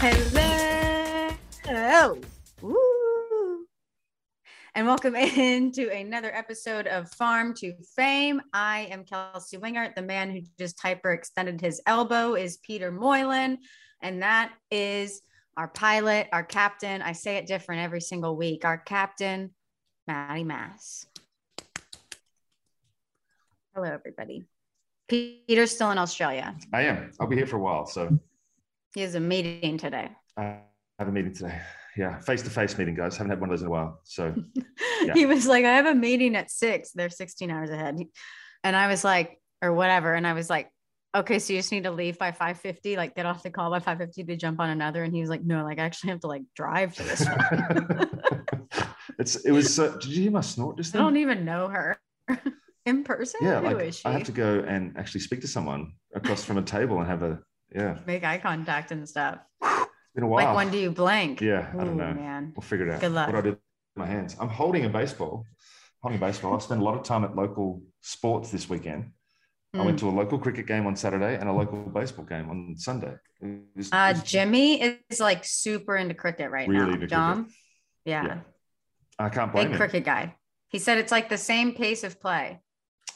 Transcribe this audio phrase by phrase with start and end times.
[0.00, 2.16] Hello.
[4.74, 8.40] And welcome into another episode of Farm to Fame.
[8.54, 9.94] I am Kelsey Wingert.
[9.94, 13.58] The man who just hyperextended his elbow is Peter Moylan.
[14.00, 15.20] And that is
[15.58, 17.02] our pilot, our captain.
[17.02, 18.64] I say it different every single week.
[18.64, 19.50] Our captain,
[20.06, 21.04] Maddie Mass.
[23.74, 24.44] Hello, everybody.
[25.08, 26.56] Peter's still in Australia.
[26.72, 27.12] I am.
[27.20, 27.84] I'll be here for a while.
[27.84, 28.18] So
[28.94, 30.10] He has a meeting today.
[30.36, 30.58] I
[30.98, 31.60] have a meeting today.
[31.96, 33.16] Yeah, face to face meeting, guys.
[33.16, 34.00] Haven't had one of those in a while.
[34.04, 34.34] So
[35.02, 35.14] Yeah.
[35.14, 36.92] He was like, I have a meeting at six.
[36.92, 37.98] They're 16 hours ahead.
[38.64, 40.14] And I was like, or whatever.
[40.14, 40.68] And I was like,
[41.14, 43.78] okay, so you just need to leave by 550, like get off the call by
[43.78, 45.02] 550 to jump on another.
[45.02, 48.06] And he was like, no, like I actually have to like drive to this one.
[49.18, 49.74] it's it was.
[49.74, 51.98] So, did you hear my snort just I don't even know her
[52.86, 53.40] in person.
[53.42, 53.94] yeah, Who like?
[54.04, 57.22] I have to go and actually speak to someone across from a table and have
[57.22, 57.40] a
[57.74, 57.98] yeah.
[58.06, 59.38] Make eye contact and stuff.
[60.14, 60.44] been a while.
[60.46, 61.40] Like when do you blank?
[61.40, 62.12] Yeah, I don't know.
[62.14, 62.52] man.
[62.56, 63.00] We'll figure it out.
[63.00, 63.28] Good luck.
[63.28, 63.58] What I did with
[63.96, 64.36] my hands.
[64.40, 65.44] I'm holding a baseball.
[66.02, 66.54] Holding a baseball.
[66.54, 69.12] I spent a lot of time at local sports this weekend.
[69.74, 70.00] I went Mm.
[70.00, 73.14] to a local cricket game on Saturday and a local baseball game on Sunday.
[73.76, 77.06] Was- Uh, was Jimmy is like super into cricket right Really now.
[77.06, 77.48] Dom?
[78.04, 78.24] Yeah.
[78.26, 78.38] Yeah.
[79.18, 79.78] I can't blame Big him.
[79.78, 80.34] cricket guy.
[80.68, 82.60] He said it's like the same pace of play.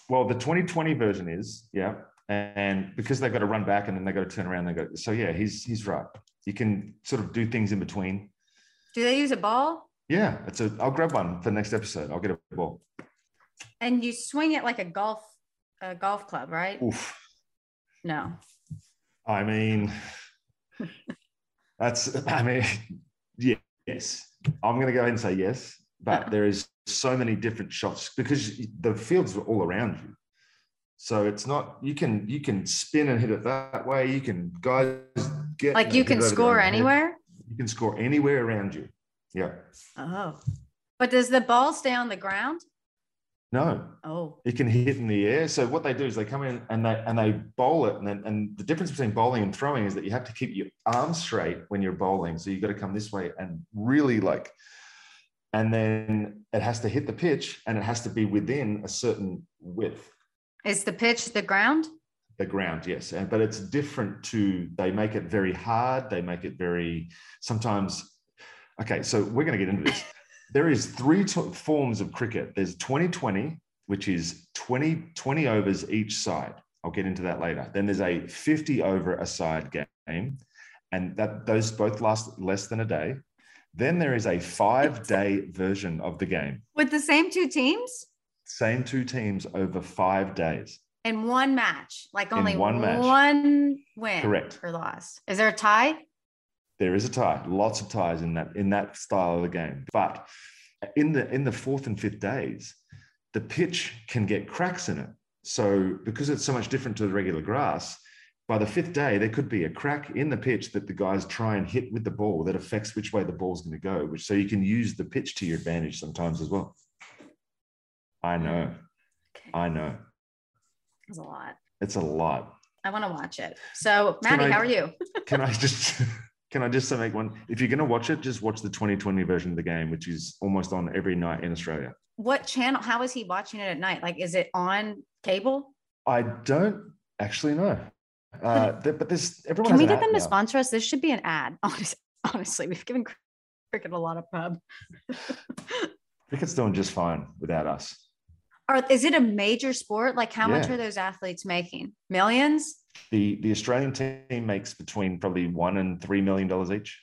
[0.08, 1.94] Well, the 2020 version is, yeah.
[2.28, 4.72] And because they've got to run back and then they've got to turn around, they
[4.72, 4.88] go.
[4.94, 6.06] So yeah, he's he's right.
[6.46, 8.30] You can sort of do things in between.
[8.94, 9.90] Do they use a ball?
[10.08, 10.72] Yeah, it's a.
[10.80, 12.10] I'll grab one for the next episode.
[12.10, 12.80] I'll get a ball.
[13.80, 15.22] And you swing it like a golf
[15.82, 16.80] a golf club, right?
[16.82, 17.18] Oof.
[18.02, 18.32] No.
[19.26, 19.92] I mean,
[21.78, 22.16] that's.
[22.26, 22.64] I mean,
[23.36, 24.26] yeah, yes.
[24.62, 28.12] I'm going to go ahead and say yes, but there is so many different shots
[28.16, 30.14] because the fields are all around you.
[30.96, 34.10] So it's not you can you can spin and hit it that way.
[34.12, 34.96] You can guys
[35.58, 37.16] get Like you can it over their score anywhere?
[37.50, 38.88] You can score anywhere around you.
[39.34, 39.52] Yeah.
[39.96, 40.38] Oh.
[40.98, 42.60] But does the ball stay on the ground?
[43.52, 44.40] No, Oh.
[44.44, 45.46] it can hit in the air.
[45.46, 48.06] So what they do is they come in and they and they bowl it, and
[48.06, 50.66] then and the difference between bowling and throwing is that you have to keep your
[50.86, 52.36] arms straight when you're bowling.
[52.36, 54.50] So you've got to come this way and really like,
[55.52, 58.88] and then it has to hit the pitch, and it has to be within a
[58.88, 60.10] certain width.
[60.64, 61.88] Is the pitch the ground?
[62.38, 64.68] The ground, yes, but it's different to.
[64.76, 66.10] They make it very hard.
[66.10, 67.10] They make it very
[67.40, 68.02] sometimes.
[68.80, 70.02] Okay, so we're going to get into this.
[70.52, 72.54] there is three to- forms of cricket.
[72.56, 76.54] There's 2020, which is 20, 20 overs each side.
[76.82, 77.70] I'll get into that later.
[77.72, 80.38] Then there's a 50 over a side game,
[80.90, 83.16] and that those both last less than a day.
[83.74, 86.62] Then there is a five day version of the game.
[86.74, 88.06] With the same two teams?
[88.54, 90.78] Same two teams over five days.
[91.04, 92.06] In one match.
[92.12, 93.02] Like In only one match.
[93.04, 94.60] one win Correct.
[94.62, 95.18] or loss.
[95.26, 95.94] Is there a tie?
[96.78, 99.86] There is a tie, lots of ties in that in that style of the game.
[99.92, 100.28] But
[100.94, 102.76] in the in the fourth and fifth days,
[103.32, 105.10] the pitch can get cracks in it.
[105.42, 107.98] So because it's so much different to the regular grass,
[108.46, 111.24] by the fifth day there could be a crack in the pitch that the guys
[111.26, 114.06] try and hit with the ball that affects which way the ball's going to go.
[114.06, 116.76] Which so you can use the pitch to your advantage sometimes as well.
[118.24, 118.70] I know,
[119.36, 119.50] Okay.
[119.52, 119.96] I know,
[121.08, 121.56] It's a lot.
[121.82, 122.54] it's a lot.
[122.84, 123.58] I want to watch it.
[123.74, 124.92] So, Maddie, I- how are you?
[125.26, 126.00] Can I just
[126.50, 127.32] can I just make one?
[127.48, 130.06] If you're going to watch it, just watch the 2020 version of the game, which
[130.08, 131.92] is almost on every night in Australia.
[132.16, 132.80] What channel?
[132.80, 134.02] How is he watching it at night?
[134.02, 135.74] Like, is it on cable?
[136.06, 137.76] I don't actually know,
[138.42, 139.70] uh, but there's everyone.
[139.70, 140.24] Can we get them to now.
[140.24, 140.70] sponsor us?
[140.70, 141.58] This should be an ad.
[141.62, 141.98] Honestly,
[142.32, 143.04] honestly we've given
[143.72, 144.58] cricket a lot of pub.
[146.28, 148.03] Cricket's doing just fine without us.
[148.68, 150.16] Or is it a major sport?
[150.16, 151.92] Like, how much are those athletes making?
[152.08, 152.76] Millions?
[153.10, 156.98] The the Australian team makes between probably one and three million dollars each.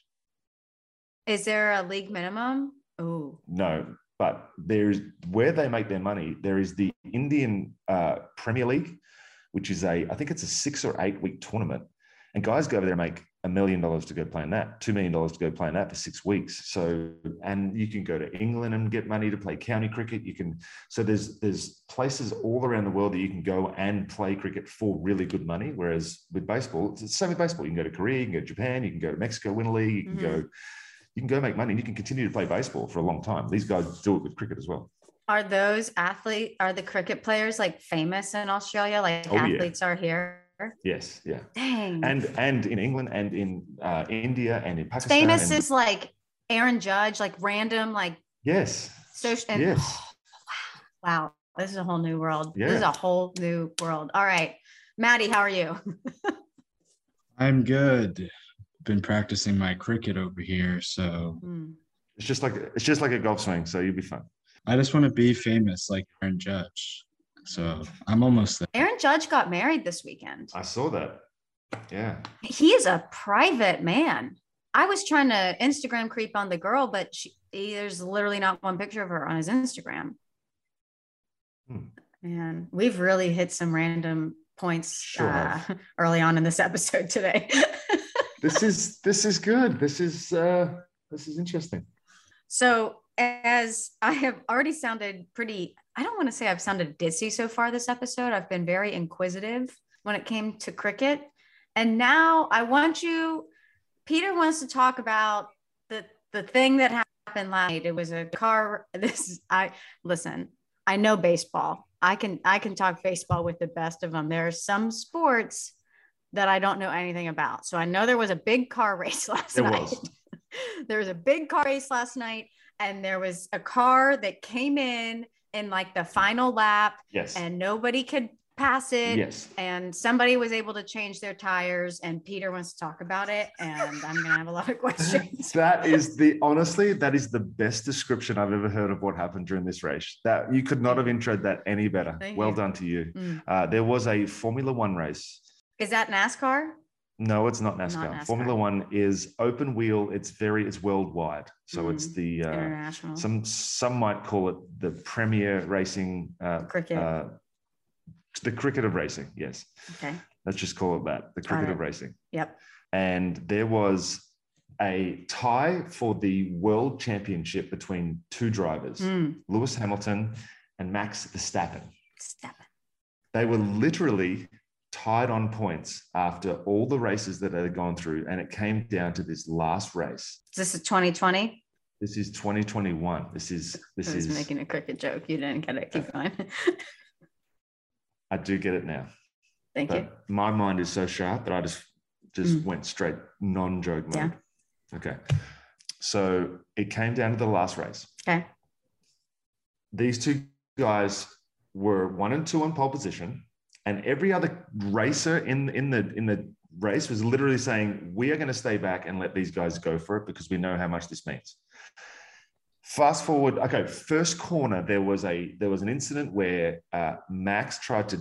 [1.27, 2.71] Is there a league minimum?
[2.97, 3.85] Oh, No,
[4.17, 6.35] but there's where they make their money.
[6.41, 8.97] There is the Indian uh, Premier League,
[9.51, 11.83] which is a I think it's a six or eight week tournament,
[12.33, 14.79] and guys go over there and make a million dollars to go play in that,
[14.81, 16.69] two million dollars to go play in that for six weeks.
[16.69, 17.09] So,
[17.43, 20.23] and you can go to England and get money to play county cricket.
[20.23, 20.59] You can
[20.89, 24.67] so there's there's places all around the world that you can go and play cricket
[24.69, 25.71] for really good money.
[25.73, 27.65] Whereas with baseball, it's the same with baseball.
[27.65, 29.53] You can go to Korea, you can go to Japan, you can go to Mexico,
[29.53, 30.21] win a league, you can Mhm.
[30.21, 30.49] go.
[31.15, 33.21] You can go make money and you can continue to play baseball for a long
[33.21, 33.49] time.
[33.49, 34.89] These guys do it with cricket as well.
[35.27, 36.57] are those athlete?
[36.59, 39.01] Are the cricket players like famous in Australia?
[39.01, 39.43] Like Oh, yeah.
[39.43, 40.40] athletes are here?
[40.83, 41.39] Yes, yeah.
[41.55, 42.03] Dang.
[42.03, 45.19] And and in England and in uh, India and in Pakistan.
[45.19, 46.11] famous and- is like
[46.49, 49.45] Aaron Judge, like random, like yes, social.
[49.49, 49.81] And, yes.
[51.03, 52.53] wow, wow, this is a whole new world.
[52.55, 54.11] This is a whole new world.
[54.13, 54.55] All right,
[54.97, 55.77] Maddie, how are you?
[57.37, 58.29] I'm good.
[58.83, 61.73] been practicing my cricket over here, so Mm.
[62.17, 64.21] It's just like it's just like a golf swing, so you'll be fine.
[64.67, 67.03] I just want to be famous like Aaron Judge.
[67.51, 68.67] So I'm almost there.
[68.73, 70.51] Aaron Judge got married this weekend.
[70.53, 71.19] I saw that.
[71.91, 72.15] Yeah.
[72.41, 74.37] He is a private man.
[74.73, 78.77] I was trying to Instagram creep on the girl, but she, there's literally not one
[78.77, 80.15] picture of her on his Instagram.
[81.69, 81.87] Hmm.
[82.23, 85.59] And we've really hit some random points Sure uh,
[85.97, 87.49] early on in this episode today.
[88.41, 89.79] This is this is good.
[89.79, 90.73] This is uh
[91.11, 91.85] this is interesting.
[92.47, 97.31] So, as I have already sounded pretty, I don't want to say I've sounded ditzy
[97.31, 98.33] so far this episode.
[98.33, 101.21] I've been very inquisitive when it came to cricket.
[101.75, 103.47] And now I want you,
[104.05, 105.49] Peter wants to talk about
[105.89, 107.85] the, the thing that happened last night.
[107.85, 108.87] It was a car.
[108.93, 109.71] This is, I
[110.03, 110.49] listen,
[110.87, 111.87] I know baseball.
[112.01, 114.27] I can, I can talk baseball with the best of them.
[114.29, 115.73] There are some sports
[116.33, 117.65] that I don't know anything about.
[117.65, 119.81] So I know there was a big car race last There night.
[119.81, 120.09] was.
[120.87, 122.47] there was a big car race last night,
[122.79, 127.35] and there was a car that came in in like the final lap, Yes.
[127.35, 129.17] and nobody could pass it.
[129.17, 129.49] yes.
[129.57, 133.49] And somebody was able to change their tires, and Peter wants to talk about it.
[133.59, 135.51] And I'm gonna have a lot of questions.
[135.53, 139.47] that is the honestly, that is the best description I've ever heard of what happened
[139.47, 140.19] during this race.
[140.23, 142.15] That you could not have introed that any better.
[142.19, 142.55] Thank well you.
[142.55, 143.11] done to you.
[143.15, 143.41] Mm.
[143.47, 145.39] Uh, there was a Formula One race.
[145.79, 146.69] Is that NASCAR?
[147.21, 148.09] No, it's not NASCAR.
[148.11, 148.25] NASCAR.
[148.25, 150.09] Formula One is open wheel.
[150.11, 151.47] It's very it's worldwide.
[151.67, 156.61] So it's Mm, the uh, International some some might call it the premier racing uh,
[156.73, 156.97] cricket.
[156.97, 157.25] uh,
[158.43, 159.27] the cricket of racing.
[159.35, 159.65] Yes,
[159.95, 160.13] okay.
[160.47, 161.21] let's just call it that.
[161.35, 162.15] The cricket of racing.
[162.31, 162.57] Yep.
[162.91, 163.99] And there was
[164.81, 169.35] a tie for the world championship between two drivers, Mm.
[169.47, 170.33] Lewis Hamilton
[170.79, 171.83] and Max Verstappen.
[172.19, 172.55] Step.
[173.35, 174.47] They were literally
[174.91, 179.13] tied on points after all the races that had gone through, and it came down
[179.13, 180.41] to this last race.
[180.51, 181.63] Is this is 2020?
[181.99, 183.27] This is 2021.
[183.33, 184.27] This is this is.
[184.27, 185.23] making a cricket joke.
[185.27, 185.91] You didn't get it.
[185.91, 186.31] Keep going.
[188.31, 189.07] I do get it now,
[189.75, 190.07] Thank you.
[190.27, 191.83] my mind is so sharp that I just
[192.33, 192.63] just Mm.
[192.63, 194.15] went straight non-joke mode.
[194.15, 194.31] Yeah.
[194.97, 195.17] Okay.
[195.99, 198.07] So it came down to the last race.
[198.27, 198.45] Okay.
[199.93, 200.41] these two
[200.77, 201.27] guys
[201.73, 203.43] were one and two on pole position,
[203.85, 206.47] and every other racer in in the in the
[206.79, 209.97] race was literally saying, "We are going to stay back and let these guys go
[209.97, 211.55] for it because we know how much this means."
[212.83, 217.79] Fast forward, okay, first corner there was a there was an incident where uh, Max
[217.79, 218.17] tried to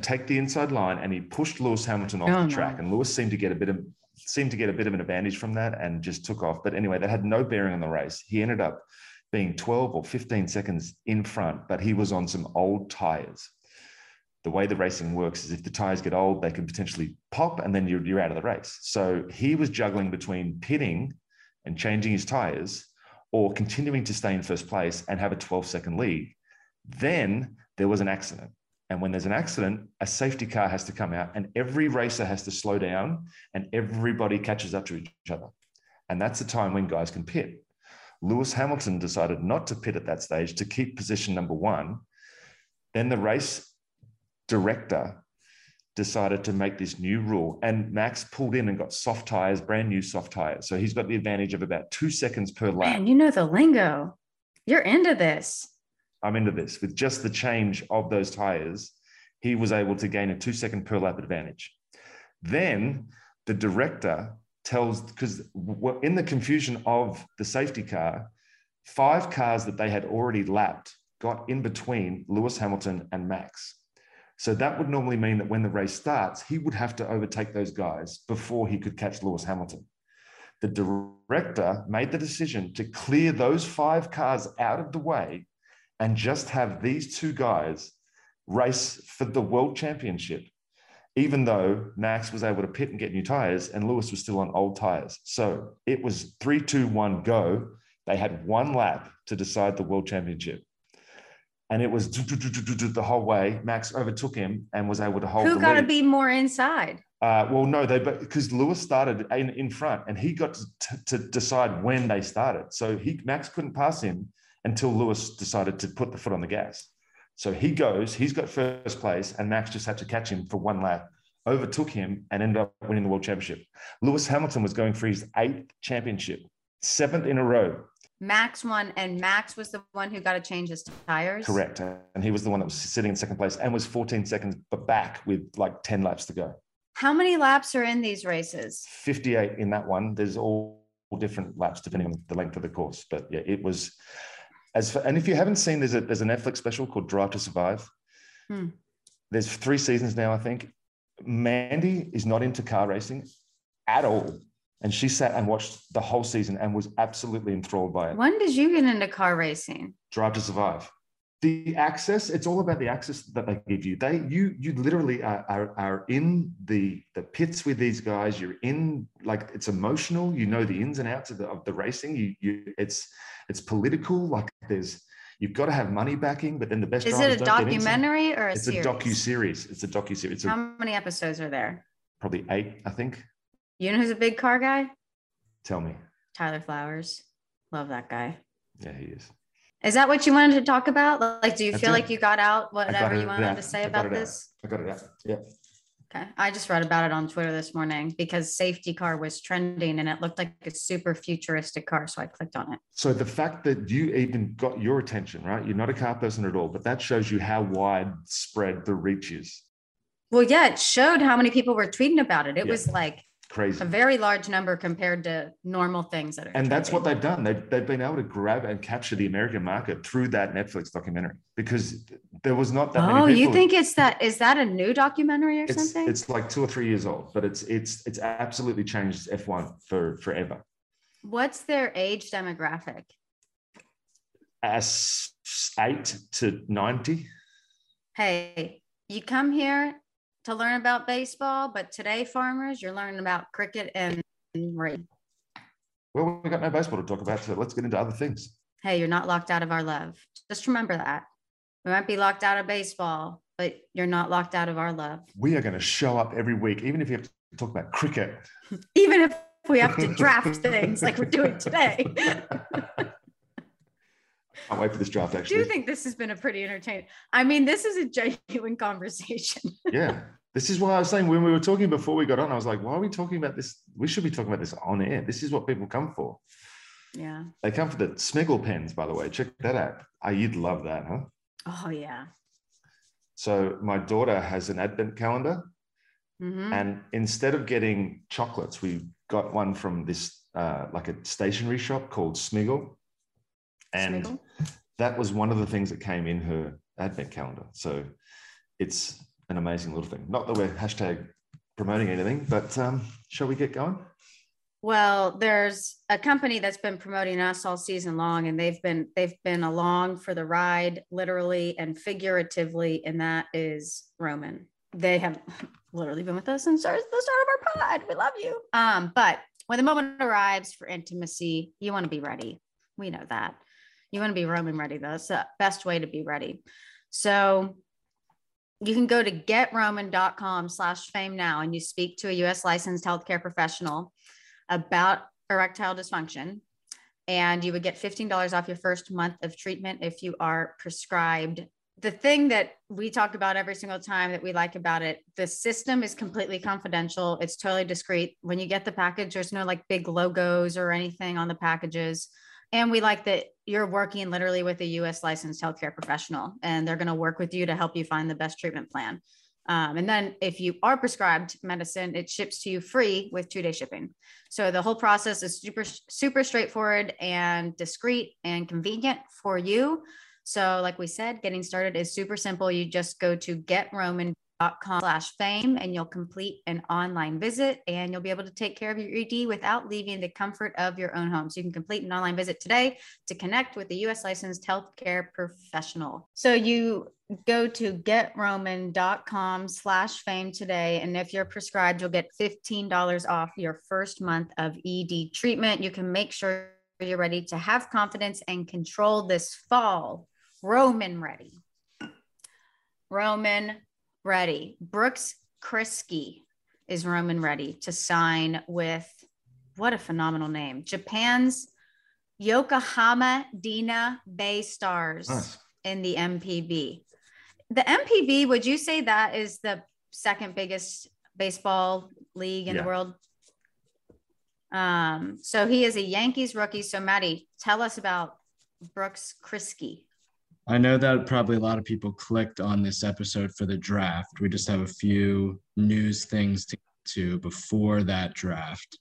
[0.00, 2.48] take the inside line and he pushed Lewis Hamilton off Oh, the no.
[2.50, 3.78] track, and Lewis seemed to get a bit of
[4.16, 6.62] seemed to get a bit of an advantage from that and just took off.
[6.64, 8.24] But anyway, that had no bearing on the race.
[8.26, 8.82] He ended up
[9.30, 13.48] being 12 or 15 seconds in front, but he was on some old tires.
[14.44, 17.60] The way the racing works is if the tires get old, they can potentially pop
[17.60, 18.78] and then you're, you're out of the race.
[18.82, 21.14] So he was juggling between pitting
[21.64, 22.86] and changing his tires
[23.32, 26.32] or continuing to stay in first place and have a 12 second lead.
[26.88, 28.52] Then there was an accident.
[28.90, 32.24] And when there's an accident, a safety car has to come out and every racer
[32.24, 35.48] has to slow down and everybody catches up to each other.
[36.08, 37.62] And that's the time when guys can pit.
[38.22, 41.98] Lewis Hamilton decided not to pit at that stage to keep position number one.
[42.94, 43.67] Then the race
[44.48, 45.22] director
[45.94, 49.88] decided to make this new rule, and Max pulled in and got soft tires, brand
[49.88, 50.68] new soft tires.
[50.68, 52.94] So he's got the advantage of about two seconds per lap.
[52.94, 54.16] Man, you know the lingo.
[54.64, 55.68] You're into this.
[56.22, 56.80] I'm into this.
[56.80, 58.92] With just the change of those tires,
[59.40, 61.74] he was able to gain a two second per lap advantage.
[62.42, 63.08] Then
[63.46, 64.34] the director
[64.64, 65.42] tells, because
[66.02, 68.30] in the confusion of the safety car,
[68.84, 73.74] five cars that they had already lapped got in between Lewis Hamilton and Max.
[74.38, 77.52] So that would normally mean that when the race starts, he would have to overtake
[77.52, 79.84] those guys before he could catch Lewis Hamilton.
[80.60, 85.46] The director made the decision to clear those five cars out of the way
[85.98, 87.92] and just have these two guys
[88.46, 90.44] race for the world championship,
[91.16, 94.38] even though Max was able to pit and get new tires and Lewis was still
[94.38, 95.18] on old tires.
[95.24, 97.70] So it was three, two, one, go.
[98.06, 100.62] They had one lap to decide the world championship.
[101.70, 103.60] And it was the whole way.
[103.62, 107.02] Max overtook him and was able to hold Who got to be more inside?
[107.20, 111.18] Uh, well, no, they because Lewis started in, in front and he got to, to
[111.18, 112.72] decide when they started.
[112.72, 114.28] So he Max couldn't pass him
[114.64, 116.88] until Lewis decided to put the foot on the gas.
[117.34, 120.56] So he goes, he's got first place, and Max just had to catch him for
[120.56, 121.08] one lap,
[121.46, 123.64] overtook him, and ended up winning the world championship.
[124.02, 126.40] Lewis Hamilton was going for his eighth championship,
[126.82, 127.84] seventh in a row.
[128.20, 131.46] Max won, and Max was the one who got to change his tires.
[131.46, 131.80] Correct.
[131.80, 134.56] And he was the one that was sitting in second place and was 14 seconds
[134.86, 136.54] back with like 10 laps to go.
[136.94, 138.84] How many laps are in these races?
[138.88, 140.16] 58 in that one.
[140.16, 140.84] There's all
[141.16, 143.06] different laps depending on the length of the course.
[143.08, 143.92] But yeah, it was
[144.74, 147.30] as for, and if you haven't seen, there's a there's a Netflix special called Drive
[147.30, 147.88] to Survive.
[148.48, 148.68] Hmm.
[149.30, 150.68] There's three seasons now, I think.
[151.24, 153.28] Mandy is not into car racing
[153.86, 154.38] at all.
[154.80, 158.16] And she sat and watched the whole season and was absolutely enthralled by it.
[158.16, 159.94] When did you get into car racing?
[160.12, 160.88] Drive to Survive.
[161.42, 163.94] The access, it's all about the access that they give you.
[163.96, 168.40] They you you literally are, are, are in the the pits with these guys.
[168.40, 170.34] You're in like it's emotional.
[170.34, 172.16] You know the ins and outs of the of the racing.
[172.16, 173.06] You you it's
[173.48, 174.16] it's political.
[174.16, 175.00] Like there's
[175.38, 177.72] you've got to have money backing, but then the best Is it a don't get
[177.72, 178.84] into- documentary or a It's series?
[178.84, 179.66] a docu series.
[179.66, 180.38] It's a docu series.
[180.38, 181.84] It's a, How many episodes are there?
[182.20, 183.22] probably eight, I think.
[183.78, 184.86] You know who's a big car guy?
[185.64, 185.94] Tell me.
[186.36, 187.22] Tyler Flowers.
[187.72, 188.38] Love that guy.
[188.80, 189.30] Yeah, he is.
[189.84, 191.20] Is that what you wanted to talk about?
[191.20, 191.92] Like, do you That's feel it.
[191.92, 193.56] like you got out I got whatever you wanted out.
[193.56, 194.12] to say about out.
[194.12, 194.50] this?
[194.64, 195.02] I got it out.
[195.24, 195.36] Yeah.
[196.14, 196.26] Okay.
[196.38, 200.08] I just read about it on Twitter this morning because safety car was trending and
[200.08, 202.06] it looked like a super futuristic car.
[202.08, 202.80] So I clicked on it.
[202.92, 205.64] So the fact that you even got your attention, right?
[205.64, 209.30] You're not a car person at all, but that shows you how widespread the reach
[209.30, 209.62] is.
[210.30, 212.56] Well, yeah, it showed how many people were tweeting about it.
[212.56, 212.70] It Yeah.
[212.72, 213.20] was like
[213.50, 213.82] Crazy.
[213.82, 216.52] a very large number compared to normal things that are.
[216.54, 217.42] And that's what they've done.
[217.42, 221.34] They've, they've been able to grab and capture the American market through that Netflix documentary
[221.56, 222.04] because
[222.42, 224.20] there was not that many Oh, you think it's that?
[224.20, 226.08] Is that a new documentary or it's, something?
[226.08, 230.18] it's like two or three years old, but it's it's it's absolutely changed F1 for
[230.18, 230.62] forever.
[231.22, 233.04] What's their age demographic?
[234.62, 235.30] As
[235.80, 237.28] eight to ninety.
[238.14, 239.94] Hey, you come here
[240.48, 244.22] to learn about baseball, but today, farmers, you're learning about cricket and
[244.54, 245.06] rain.
[246.14, 248.56] Well, we got no baseball to talk about, so let's get into other things.
[248.82, 250.16] Hey, you're not locked out of our love.
[250.50, 251.24] Just remember that.
[251.84, 255.20] We might be locked out of baseball, but you're not locked out of our love.
[255.36, 257.92] We are going to show up every week, even if you have to talk about
[257.92, 258.34] cricket.
[258.94, 259.34] Even if
[259.68, 262.06] we have to draft things like we're doing today.
[264.68, 265.34] Can't wait for this draft.
[265.34, 267.06] Actually, I do think this has been a pretty entertaining?
[267.32, 269.62] I mean, this is a genuine conversation.
[269.90, 270.20] yeah.
[270.54, 272.54] This is why I was saying when we were talking before we got on, I
[272.54, 273.82] was like, why are we talking about this?
[273.96, 275.22] We should be talking about this on air.
[275.22, 276.38] This is what people come for.
[277.14, 277.44] Yeah.
[277.62, 279.28] They come for the Smiggle pens, by the way.
[279.28, 280.02] Check that out.
[280.24, 281.20] Oh, you'd love that, huh?
[281.66, 282.26] Oh, yeah.
[283.34, 285.62] So my daughter has an advent calendar,
[286.42, 286.72] Mhm.
[286.72, 292.10] and instead of getting chocolates, we got one from this uh, like a stationery shop
[292.10, 292.96] called Smiggle,
[293.92, 294.38] and Smiggle?
[294.98, 297.66] that was one of the things that came in her advent calendar.
[297.72, 298.04] So
[298.80, 300.24] it's an amazing little thing.
[300.28, 301.26] Not that we're hashtag
[301.76, 303.98] promoting anything, but um, shall we get going?
[304.80, 309.34] Well, there's a company that's been promoting us all season long, and they've been they've
[309.44, 314.66] been along for the ride, literally and figuratively, and that is Roman.
[314.94, 315.40] They have
[315.92, 318.08] literally been with us since the start of our pod.
[318.08, 318.60] We love you.
[318.72, 322.60] Um, but when the moment arrives for intimacy, you want to be ready.
[322.96, 323.54] We know that.
[324.12, 325.14] You want to be Roman ready, though.
[325.14, 326.62] It's the best way to be ready.
[327.10, 327.76] So
[328.80, 333.04] you can go to getroman.com slash fame now and you speak to a US licensed
[333.04, 334.12] healthcare professional
[334.68, 335.20] about
[335.50, 336.60] erectile dysfunction.
[337.26, 341.66] And you would get $15 off your first month of treatment if you are prescribed.
[342.00, 345.46] The thing that we talk about every single time that we like about it, the
[345.46, 347.36] system is completely confidential.
[347.40, 348.38] It's totally discreet.
[348.40, 352.28] When you get the package, there's no like big logos or anything on the packages.
[352.72, 356.96] And we like that you're working literally with a US licensed healthcare professional and they're
[356.96, 359.20] going to work with you to help you find the best treatment plan.
[359.68, 363.60] Um, and then if you are prescribed medicine, it ships to you free with two
[363.60, 364.14] day shipping.
[364.48, 370.02] So the whole process is super, super straightforward and discreet and convenient for you.
[370.44, 372.72] So like we said, getting started is super simple.
[372.72, 373.56] You just go to
[374.60, 378.76] getroman.com slash fame and you'll complete an online visit and you'll be able to take
[378.76, 381.50] care of your ED without leaving the comfort of your own home.
[381.50, 382.98] So you can complete an online visit today
[383.28, 386.28] to connect with a US licensed healthcare professional.
[386.34, 387.08] So you
[387.46, 391.00] go to getroman.com slash fame today.
[391.02, 395.82] And if you're prescribed, you'll get $15 off your first month of ED treatment.
[395.82, 400.26] You can make sure you're ready to have confidence and control this fall.
[400.62, 401.52] Roman ready.
[403.10, 403.76] Roman
[404.32, 404.76] ready.
[404.80, 406.42] Brooks Kriske
[406.86, 409.08] is Roman ready to sign with
[409.76, 410.84] what a phenomenal name.
[410.84, 411.66] Japan's
[412.38, 415.56] Yokohama Dina Bay Stars Nice.
[415.82, 417.04] in the NPB.
[417.70, 422.82] The NPB, would you say that is the second biggest baseball league in Yeah.
[422.82, 423.14] the world?
[424.70, 426.82] Um, so he is a Yankees rookie.
[426.82, 428.36] So Maddie, tell us about
[428.94, 430.04] Brooks Kriske.
[430.70, 434.40] I know that probably a lot of people clicked on this episode for the draft.
[434.40, 436.76] We just have a few news things to
[437.14, 438.98] to before that draft.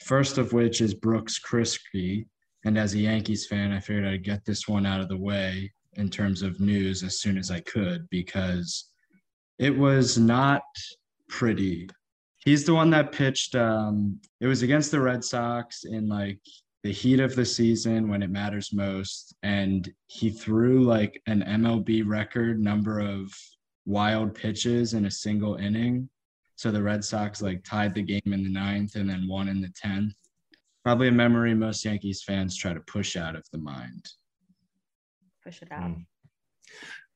[0.00, 2.26] First of which is Brooks Kriske.
[2.64, 5.72] And as a Yankees fan, I figured I'd get this one out of the way
[5.94, 8.90] in terms of news as soon as I could because
[9.58, 10.62] it was not
[11.28, 11.88] pretty.
[12.38, 13.54] He's the one that pitched.
[13.54, 16.40] Um, it was against the Red Sox in like
[16.84, 19.34] the heat of the season when it matters most.
[19.42, 23.34] And he threw like an MLB record number of
[23.86, 26.10] wild pitches in a single inning.
[26.56, 29.62] So the Red Sox like tied the game in the ninth and then won in
[29.62, 30.12] the 10th.
[30.84, 34.06] Probably a memory most Yankees fans try to push out of the mind.
[35.42, 35.84] Push it out.
[35.84, 36.04] Mm.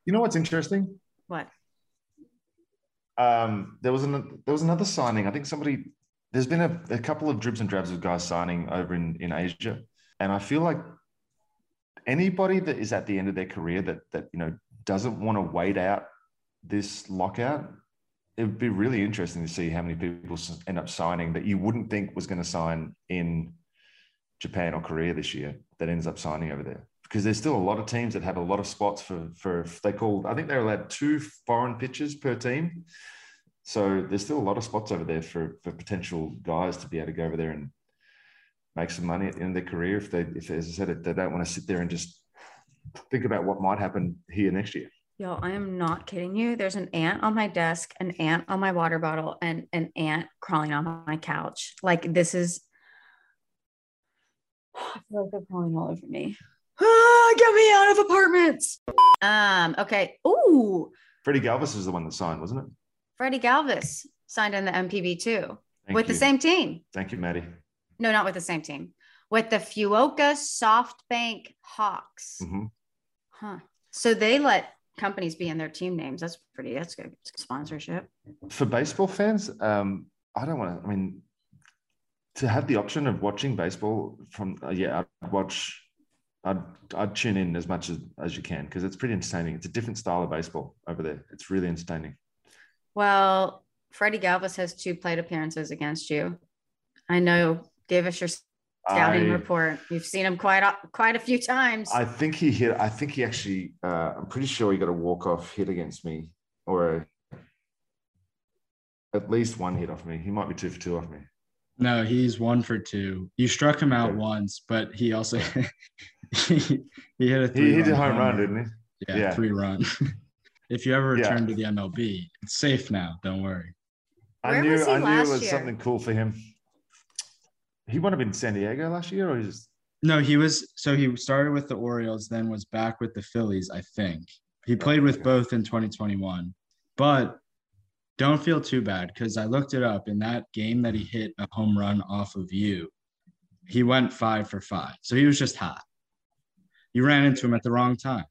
[0.06, 0.98] You know what's interesting?
[1.26, 1.46] What?
[3.18, 5.26] Um, there was an there was another signing.
[5.26, 5.90] I think somebody
[6.32, 9.32] there's been a, a couple of dribs and drabs of guys signing over in, in
[9.32, 9.80] Asia.
[10.20, 10.78] And I feel like
[12.06, 14.52] anybody that is at the end of their career that that you know
[14.84, 16.06] doesn't want to wait out
[16.62, 17.70] this lockout,
[18.36, 21.58] it would be really interesting to see how many people end up signing that you
[21.58, 23.52] wouldn't think was going to sign in
[24.40, 26.86] Japan or Korea this year that ends up signing over there.
[27.02, 29.66] Because there's still a lot of teams that have a lot of spots for for
[29.82, 32.84] they called I think they're allowed two foreign pitchers per team.
[33.68, 36.96] So there's still a lot of spots over there for for potential guys to be
[36.96, 37.68] able to go over there and
[38.74, 41.04] make some money at the end of their career if they if as I said
[41.04, 42.18] they don't want to sit there and just
[43.10, 44.88] think about what might happen here next year.
[45.18, 46.56] Yo, I am not kidding you.
[46.56, 50.28] There's an ant on my desk, an ant on my water bottle, and an ant
[50.40, 51.74] crawling on my couch.
[51.82, 52.62] Like this is
[54.74, 56.38] I feel like they're crawling all over me.
[56.80, 58.80] Ah, get me out of apartments.
[59.20, 60.16] Um, okay.
[60.26, 60.90] Ooh,
[61.22, 62.77] Freddie Galvis is the one that signed, wasn't it?
[63.18, 66.14] Freddie Galvis signed in the NPB too Thank with you.
[66.14, 66.80] the same team.
[66.94, 67.44] Thank you, Maddie.
[67.98, 68.94] No, not with the same team.
[69.30, 72.38] With the Fukuoka SoftBank Hawks.
[72.40, 72.66] hmm
[73.30, 73.58] Huh.
[73.92, 76.20] So they let companies be in their team names.
[76.20, 76.74] That's pretty.
[76.74, 78.08] That's good sponsorship.
[78.48, 80.06] For baseball fans, um,
[80.36, 80.86] I don't want to.
[80.86, 81.22] I mean,
[82.36, 85.84] to have the option of watching baseball from uh, yeah, I'd watch.
[86.44, 86.62] I'd
[86.96, 89.54] I'd tune in as much as as you can because it's pretty entertaining.
[89.54, 91.24] It's a different style of baseball over there.
[91.32, 92.16] It's really entertaining.
[92.94, 96.38] Well, Freddie Galvis has two plate appearances against you.
[97.08, 97.62] I know.
[97.88, 99.78] Give us your scouting I- report.
[99.90, 101.90] You've seen him quite a, quite a few times.
[101.94, 102.76] I think he hit.
[102.78, 103.72] I think he actually.
[103.82, 106.28] Uh, I'm pretty sure he got a walk off hit against me,
[106.66, 107.36] or a,
[109.14, 110.18] at least one hit off me.
[110.18, 111.18] He might be two for two off me.
[111.78, 113.30] No, he's one for two.
[113.36, 114.18] You struck him out Okay.
[114.18, 115.38] once, but he also
[116.34, 116.58] he,
[117.18, 118.70] he hit a He three hit a home run, didn't he?
[119.08, 119.30] Yeah, Yeah.
[119.34, 119.84] three run.
[120.68, 121.28] if you ever Yeah.
[121.28, 123.18] return to the MLB, it's safe now.
[123.22, 123.74] Don't worry.
[124.44, 124.84] I knew.
[124.84, 125.50] I knew it was year?
[125.50, 126.34] something cool for him.
[127.86, 129.68] He would have been in San Diego last year, or he's
[130.02, 133.70] No, he was so he started with the Orioles, then was back with the Phillies,
[133.70, 134.24] I think.
[134.66, 136.54] He oh, played with both in 2021.
[136.96, 137.38] But
[138.18, 141.32] don't feel too bad because I looked it up in that game that he hit
[141.38, 142.88] a home run off of you.
[143.66, 144.94] He went five for five.
[145.02, 145.82] So he was just hot.
[146.92, 148.24] You ran into him at the wrong time.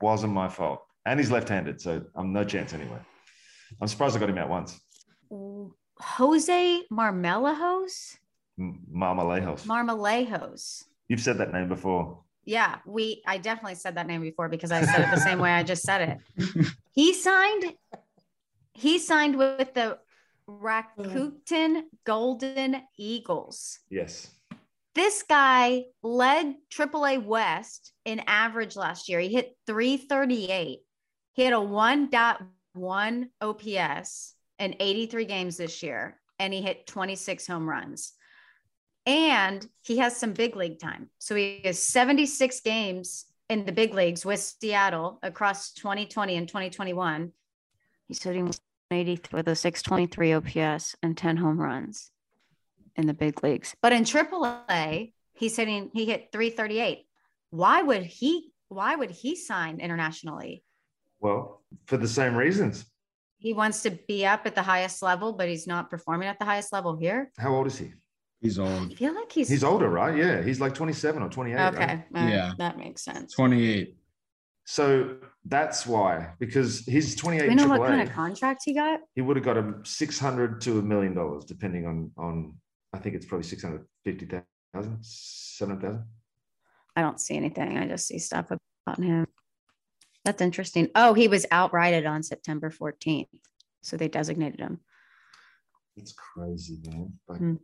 [0.00, 2.98] wasn't my fault, and he's left-handed, so I'm no chance anyway.
[3.80, 4.80] I'm surprised I got him out once.
[6.00, 8.16] Jose Marmolejos?
[8.58, 9.66] M- Marmalejos.
[9.66, 10.84] Marmalejos.
[11.08, 12.22] You've said that name before.
[12.44, 15.50] Yeah, we I definitely said that name before because I said it the same way
[15.50, 16.66] I just said it.
[16.92, 17.72] He signed
[18.74, 19.98] he signed with the
[20.48, 23.78] Rakuten Golden Eagles.
[23.90, 24.30] Yes.
[24.94, 29.20] This guy led AAA West in average last year.
[29.20, 30.80] He hit 338.
[31.32, 37.68] He had a 1.1 OPS in 83 games this year, and he hit 26 home
[37.68, 38.12] runs.
[39.06, 41.08] And he has some big league time.
[41.18, 47.32] So he has 76 games in the big leagues with Seattle across 2020 and 2021.
[48.06, 48.52] He's hitting
[48.90, 52.10] 80 with a 623 OPS and 10 home runs
[52.96, 53.74] in the big leagues.
[53.82, 57.06] But in AAA, he's hitting he hit 338.
[57.50, 60.62] Why would he why would he sign internationally?
[61.20, 62.84] Well, for the same reasons.
[63.38, 66.44] He wants to be up at the highest level, but he's not performing at the
[66.44, 67.30] highest level here.
[67.38, 67.92] How old is he?
[68.40, 68.92] He's old.
[68.92, 70.16] I feel like he's, He's older, right?
[70.16, 71.54] Yeah, he's like 27 or 28.
[71.54, 71.74] right?
[71.74, 72.04] okay.
[72.14, 72.52] uh, Yeah.
[72.58, 73.34] that makes sense.
[73.34, 73.96] 28.
[74.64, 78.62] So that's why, because he's 28 Do we in know AAA, what kind of contract
[78.64, 79.00] he got?
[79.14, 82.54] he would have got a 600 to a million dollars, depending on on.
[82.92, 86.04] I think it's probably 650,000, 700,000.
[86.96, 87.78] I don't see anything.
[87.78, 89.26] I just see stuff about him.
[90.24, 90.88] That's interesting.
[90.94, 93.28] Oh, he was outrighted on September 14th.
[93.82, 94.80] So they designated him.
[95.96, 97.12] It's crazy, man.
[97.28, 97.54] Like, Hmm.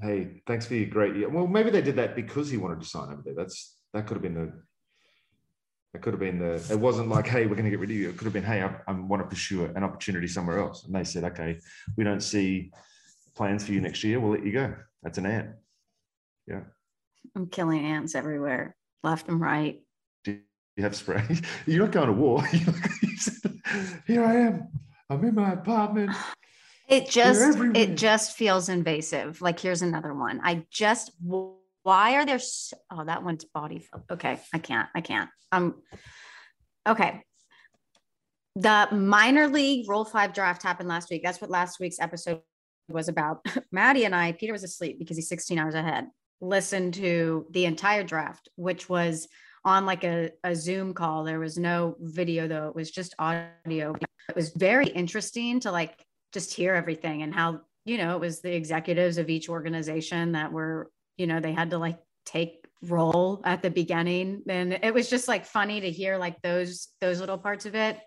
[0.00, 1.28] hey, thanks for your great year.
[1.28, 3.34] Well, maybe they did that because he wanted to sign over there.
[3.34, 4.62] That's that could have been the
[5.94, 6.54] It could have been the.
[6.70, 8.08] It wasn't like, hey, we're going to get rid of you.
[8.08, 10.84] It could have been, hey, I, I want to pursue an opportunity somewhere else.
[10.86, 11.58] And they said, okay,
[11.98, 12.72] we don't see
[13.36, 14.18] plans for you next year.
[14.18, 14.74] We'll let you go.
[15.02, 15.50] That's an ant.
[16.46, 16.62] Yeah.
[17.36, 19.82] I'm killing ants everywhere, left and right.
[20.76, 21.22] You have spray?
[21.66, 22.42] You're not going to war.
[24.06, 24.68] Here I am.
[25.10, 26.12] I'm in my apartment.
[26.88, 29.42] It just it just feels invasive.
[29.42, 30.40] Like here's another one.
[30.42, 31.10] I just
[31.82, 35.74] why are there so, oh that one's body okay i can't i can't um
[36.88, 37.22] okay
[38.54, 42.40] the minor league Rule 5 draft happened last week that's what last week's episode
[42.88, 46.06] was about maddie and i peter was asleep because he's 16 hours ahead
[46.40, 49.28] listened to the entire draft which was
[49.64, 53.94] on like a, a zoom call there was no video though it was just audio.
[54.28, 58.40] It was very interesting to like just hear everything and how you know it was
[58.40, 63.40] the executives of each organization that were you know they had to like take role
[63.44, 64.42] at the beginning.
[64.48, 67.98] And it was just like funny to hear like those those little parts of it.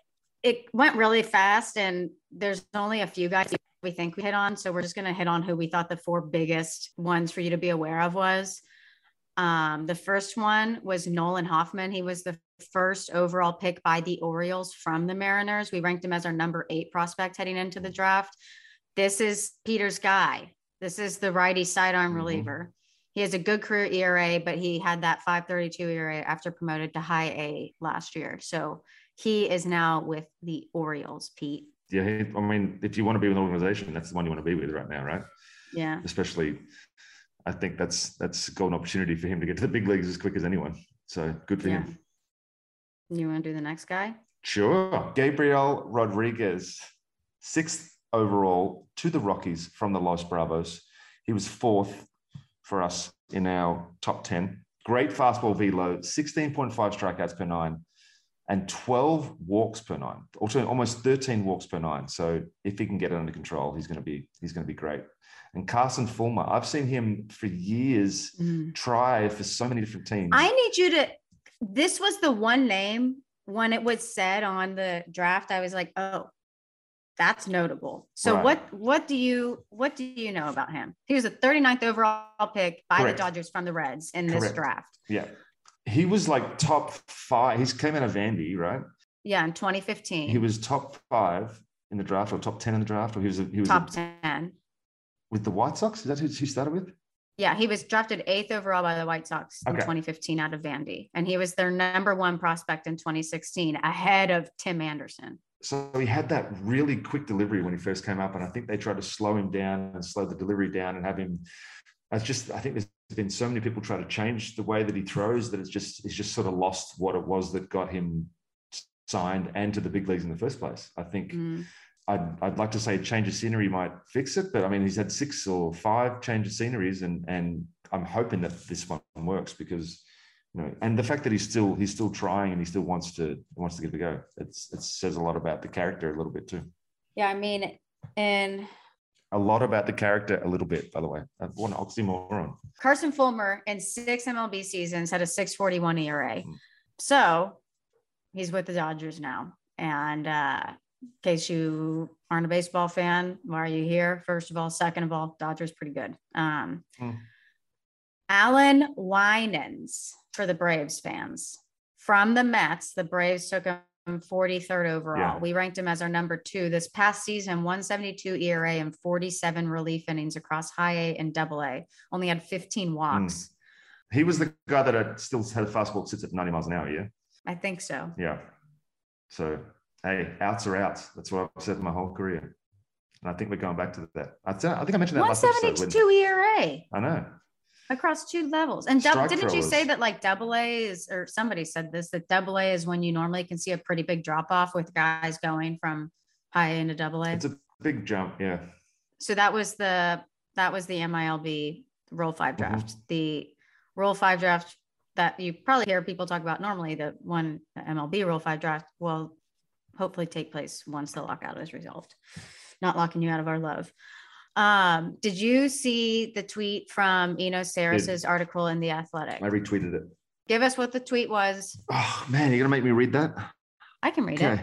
[0.42, 4.56] It went really fast and there's only a few guys we think we hit on.
[4.56, 7.40] So we're just going to hit on who we thought the four biggest ones for
[7.40, 8.60] you to be aware of was
[9.36, 12.38] um, the first one was nolan hoffman he was the
[12.72, 16.66] first overall pick by the orioles from the mariners we ranked him as our number
[16.70, 18.36] eight prospect heading into the draft
[18.96, 22.16] this is peter's guy this is the righty sidearm mm-hmm.
[22.16, 22.72] reliever
[23.16, 27.00] he has a good career ERA, but he had that 532 ERA after promoted to
[27.00, 28.38] high A last year.
[28.42, 28.82] So
[29.14, 31.64] he is now with the Orioles, Pete.
[31.90, 34.30] Yeah, I mean, if you want to be with an organization, that's the one you
[34.30, 35.22] want to be with right now, right?
[35.72, 36.02] Yeah.
[36.04, 36.58] Especially,
[37.46, 40.08] I think that's that's a golden opportunity for him to get to the big leagues
[40.08, 40.76] as quick as anyone.
[41.06, 41.84] So good for yeah.
[41.84, 41.98] him.
[43.08, 44.16] You want to do the next guy?
[44.42, 45.12] Sure.
[45.14, 46.80] Gabriel Rodriguez,
[47.40, 50.82] sixth overall to the Rockies from the Los Bravos.
[51.24, 52.06] He was fourth
[52.62, 54.64] for us in our top 10.
[54.84, 57.84] Great fastball velo, 16.5 strikeouts per nine,
[58.48, 60.22] and 12 walks per nine.
[60.38, 62.08] Almost 13 walks per nine.
[62.08, 64.68] So if he can get it under control, he's going to be he's going to
[64.68, 65.02] be great.
[65.54, 68.74] And Carson Fulmer, I've seen him for years mm.
[68.74, 70.30] try for so many different teams.
[70.32, 71.08] I need you to.
[71.60, 75.50] This was the one name when it was said on the draft.
[75.50, 76.28] I was like, oh,
[77.18, 78.08] that's notable.
[78.14, 78.44] So right.
[78.44, 80.94] what what do you what do you know about him?
[81.06, 83.16] He was a 39th overall pick by Correct.
[83.16, 84.42] the Dodgers from the Reds in Correct.
[84.42, 84.98] this draft.
[85.08, 85.26] Yeah.
[85.86, 87.58] He was like top five.
[87.58, 88.82] He's came out of Vandy, right?
[89.24, 90.28] Yeah, in 2015.
[90.28, 93.26] He was top five in the draft or top 10 in the draft, or he
[93.26, 94.52] was a, he was top a, 10
[95.30, 96.00] with the White Sox.
[96.00, 96.92] Is that who he started with?
[97.38, 99.74] Yeah, he was drafted eighth overall by the White Sox okay.
[99.74, 101.10] in 2015 out of Vandy.
[101.12, 105.38] And he was their number one prospect in 2016, ahead of Tim Anderson.
[105.62, 108.66] So he had that really quick delivery when he first came up, and I think
[108.66, 111.40] they tried to slow him down and slow the delivery down and have him.
[112.12, 114.96] It's just I think there's been so many people try to change the way that
[114.96, 117.92] he throws that it's just it's just sort of lost what it was that got
[117.92, 118.28] him
[119.06, 120.90] signed and to the big leagues in the first place.
[120.96, 121.32] I think.
[121.32, 121.64] Mm.
[122.08, 124.94] I'd, I'd like to say change of scenery might fix it, but I mean he's
[124.94, 129.52] had six or five change of sceneries, and and I'm hoping that this one works
[129.52, 130.04] because
[130.54, 133.12] you know, and the fact that he's still he's still trying and he still wants
[133.16, 134.20] to wants to give it a go.
[134.36, 136.62] It's it says a lot about the character a little bit too.
[137.16, 137.76] Yeah, I mean,
[138.16, 138.66] and
[139.36, 141.20] a lot about the character a little bit, by the way.
[141.54, 142.56] One oxymoron.
[142.80, 146.36] Carson Fulmer in six MLB seasons had a 641 ERA.
[146.36, 146.54] Mm.
[146.98, 147.58] So
[148.32, 149.52] he's with the Dodgers now.
[149.76, 150.62] And uh,
[151.02, 154.22] in case you aren't a baseball fan, why are you here?
[154.24, 156.16] First of all, second of all, Dodgers pretty good.
[156.34, 157.18] Um, mm.
[158.30, 161.58] Allan Winans for the Braves fans.
[161.98, 165.20] From the Mets, the Braves took him 43rd overall.
[165.20, 165.38] Yeah.
[165.38, 170.08] We ranked him as our number two this past season, 172 ERA and 47 relief
[170.08, 171.86] innings across high A and double A.
[172.12, 173.34] Only had 15 walks.
[173.34, 173.48] Mm.
[174.12, 176.74] He was the guy that still had a fastball that sits at 90 miles an
[176.74, 177.06] hour, yeah?
[177.46, 178.12] I think so.
[178.16, 178.38] Yeah.
[179.28, 179.58] So,
[180.04, 181.08] hey, outs are outs.
[181.16, 182.56] That's what I've said my whole career.
[183.22, 184.34] And I think we're going back to that.
[184.44, 186.78] I, think I mentioned that 172 ERA.
[186.92, 187.24] I know
[187.90, 188.86] across two levels.
[188.86, 192.28] And dub, didn't you say that like double A is, or somebody said this, that
[192.28, 195.38] double A is when you normally can see a pretty big drop off with guys
[195.38, 196.10] going from
[196.50, 197.32] high A into double A?
[197.32, 198.58] It's a big jump, yeah.
[199.20, 200.22] So that was the
[200.56, 202.72] that was the MILB Rule Five mm-hmm.
[202.72, 202.88] draft.
[202.88, 203.00] Mm-hmm.
[203.08, 203.48] The
[203.94, 204.76] Rule Five draft
[205.16, 206.94] that you probably hear people talk about normally.
[206.94, 209.36] The one the MLB Rule Five draft will
[209.98, 212.14] hopefully take place once the lockout is resolved.
[212.82, 213.90] Not locking you out of our love.
[214.56, 219.42] Um, did you see the tweet from Eno Sarris's article in The Athletic?
[219.42, 220.04] I retweeted it.
[220.48, 221.78] Give us what the tweet was.
[221.92, 223.34] Oh man, you're gonna make me read that?
[224.02, 224.44] I can read it.
[224.44, 224.62] okay.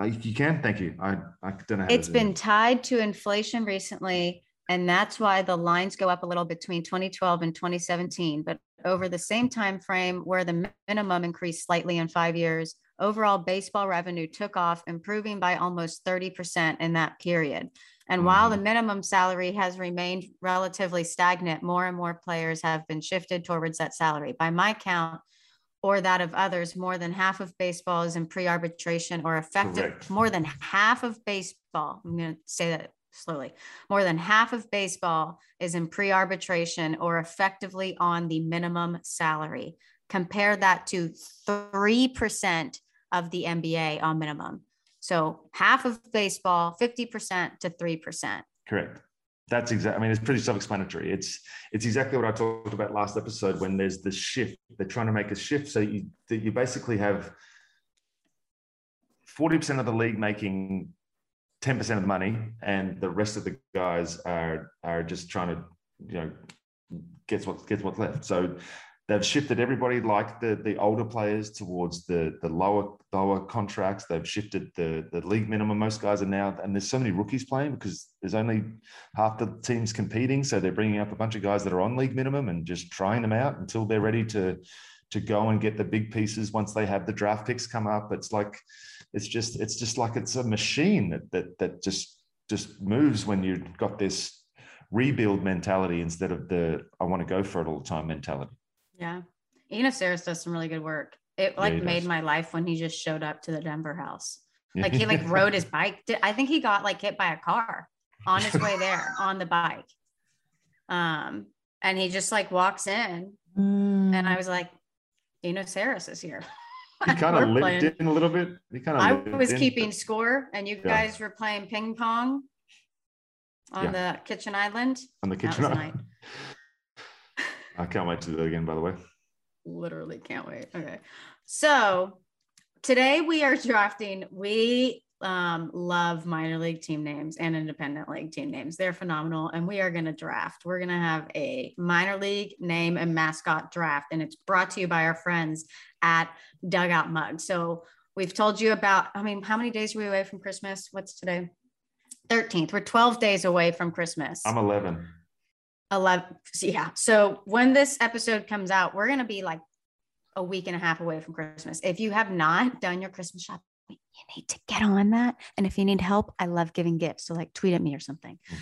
[0.00, 0.24] it.
[0.24, 0.60] you can.
[0.62, 0.94] Thank you.
[1.00, 1.86] I, I don't know.
[1.88, 6.44] it's been tied to inflation recently, and that's why the lines go up a little
[6.44, 8.42] between 2012 and 2017.
[8.42, 13.38] But over the same time frame where the minimum increased slightly in five years, overall
[13.38, 17.70] baseball revenue took off, improving by almost 30% in that period.
[18.08, 23.00] And while the minimum salary has remained relatively stagnant, more and more players have been
[23.00, 24.34] shifted towards that salary.
[24.38, 25.20] By my count,
[25.82, 29.92] or that of others, more than half of baseball is in pre-arbitration or effective.
[29.92, 30.10] Correct.
[30.10, 32.00] More than half of baseball.
[32.04, 33.52] I'm going to say that slowly.
[33.88, 39.76] More than half of baseball is in pre-arbitration or effectively on the minimum salary.
[40.08, 41.12] Compare that to
[41.46, 42.80] three percent
[43.12, 44.62] of the NBA on minimum.
[45.08, 48.44] So half of baseball, fifty percent to three percent.
[48.68, 49.00] Correct.
[49.48, 49.96] That's exactly.
[49.96, 51.10] I mean, it's pretty self-explanatory.
[51.10, 51.40] It's
[51.72, 54.58] it's exactly what I talked about last episode when there's the shift.
[54.76, 57.32] They're trying to make a shift so you that you basically have
[59.24, 60.90] forty percent of the league making
[61.62, 65.56] ten percent of the money, and the rest of the guys are are just trying
[65.56, 65.64] to
[66.06, 66.30] you know
[67.26, 68.26] gets what gets what's left.
[68.26, 68.58] So
[69.08, 74.04] they've shifted everybody like the the older players towards the the lower lower contracts.
[74.04, 75.78] They've shifted the the league minimum.
[75.78, 78.64] Most guys are now, and there's so many rookies playing because there's only
[79.16, 80.44] half the teams competing.
[80.44, 82.90] So they're bringing up a bunch of guys that are on league minimum and just
[82.90, 84.58] trying them out until they're ready to
[85.10, 88.12] to go and get the big pieces once they have the draft picks come up.
[88.12, 88.58] It's like
[89.14, 93.42] it's just it's just like it's a machine that that that just just moves when
[93.42, 94.42] you've got this
[94.90, 98.52] rebuild mentality instead of the I want to go for it all the time mentality.
[98.98, 99.22] Yeah.
[99.70, 101.16] Eno Sarris does some really good work.
[101.36, 102.08] It like he made does.
[102.08, 104.40] my life when he just showed up to the Denver house.
[104.74, 106.02] Like he like rode his bike.
[106.22, 107.88] I think he got like hit by a car
[108.26, 109.84] on his way there on the bike.
[110.88, 111.46] Um,
[111.82, 114.68] and he just like walks in, and I was like,
[115.44, 116.42] Eno Sarris is here.
[117.06, 117.94] he kind of lived playing.
[118.00, 118.48] in a little bit.
[118.72, 121.02] He kind of I was in, keeping score, and you Yeah.
[121.06, 122.42] guys were playing ping pong
[123.72, 124.98] on the kitchen island.
[125.22, 125.62] on the kitchen.
[125.62, 125.94] was a night.
[127.78, 128.64] I can't wait to do that again.
[128.64, 128.94] By the way,
[129.64, 130.66] literally can't wait.
[130.74, 130.98] Okay.
[131.46, 132.18] So
[132.82, 134.24] today we are drafting.
[134.32, 138.76] We um, love minor league team names and independent league team names.
[138.76, 139.48] They're phenomenal.
[139.48, 140.64] And we are going to draft.
[140.64, 144.06] We're going to have a minor league name and mascot draft.
[144.12, 145.64] And it's brought to you by our friends
[146.02, 146.30] at
[146.68, 147.40] Dugout Mug.
[147.40, 147.84] So
[148.16, 150.88] we've told you about, I mean, how many days are we away from Christmas?
[150.90, 151.50] What's today?
[152.28, 152.72] 13th.
[152.72, 154.42] We're 12 days away from Christmas.
[154.44, 155.06] I'm 11.
[155.90, 156.26] 11
[156.62, 159.60] yeah so when this episode comes out we're going to be like
[160.36, 163.42] a week and a half away from christmas if you have not done your christmas
[163.42, 163.96] shopping you
[164.36, 167.34] need to get on that and if you need help i love giving gifts so
[167.34, 168.56] like tweet at me or something Mm.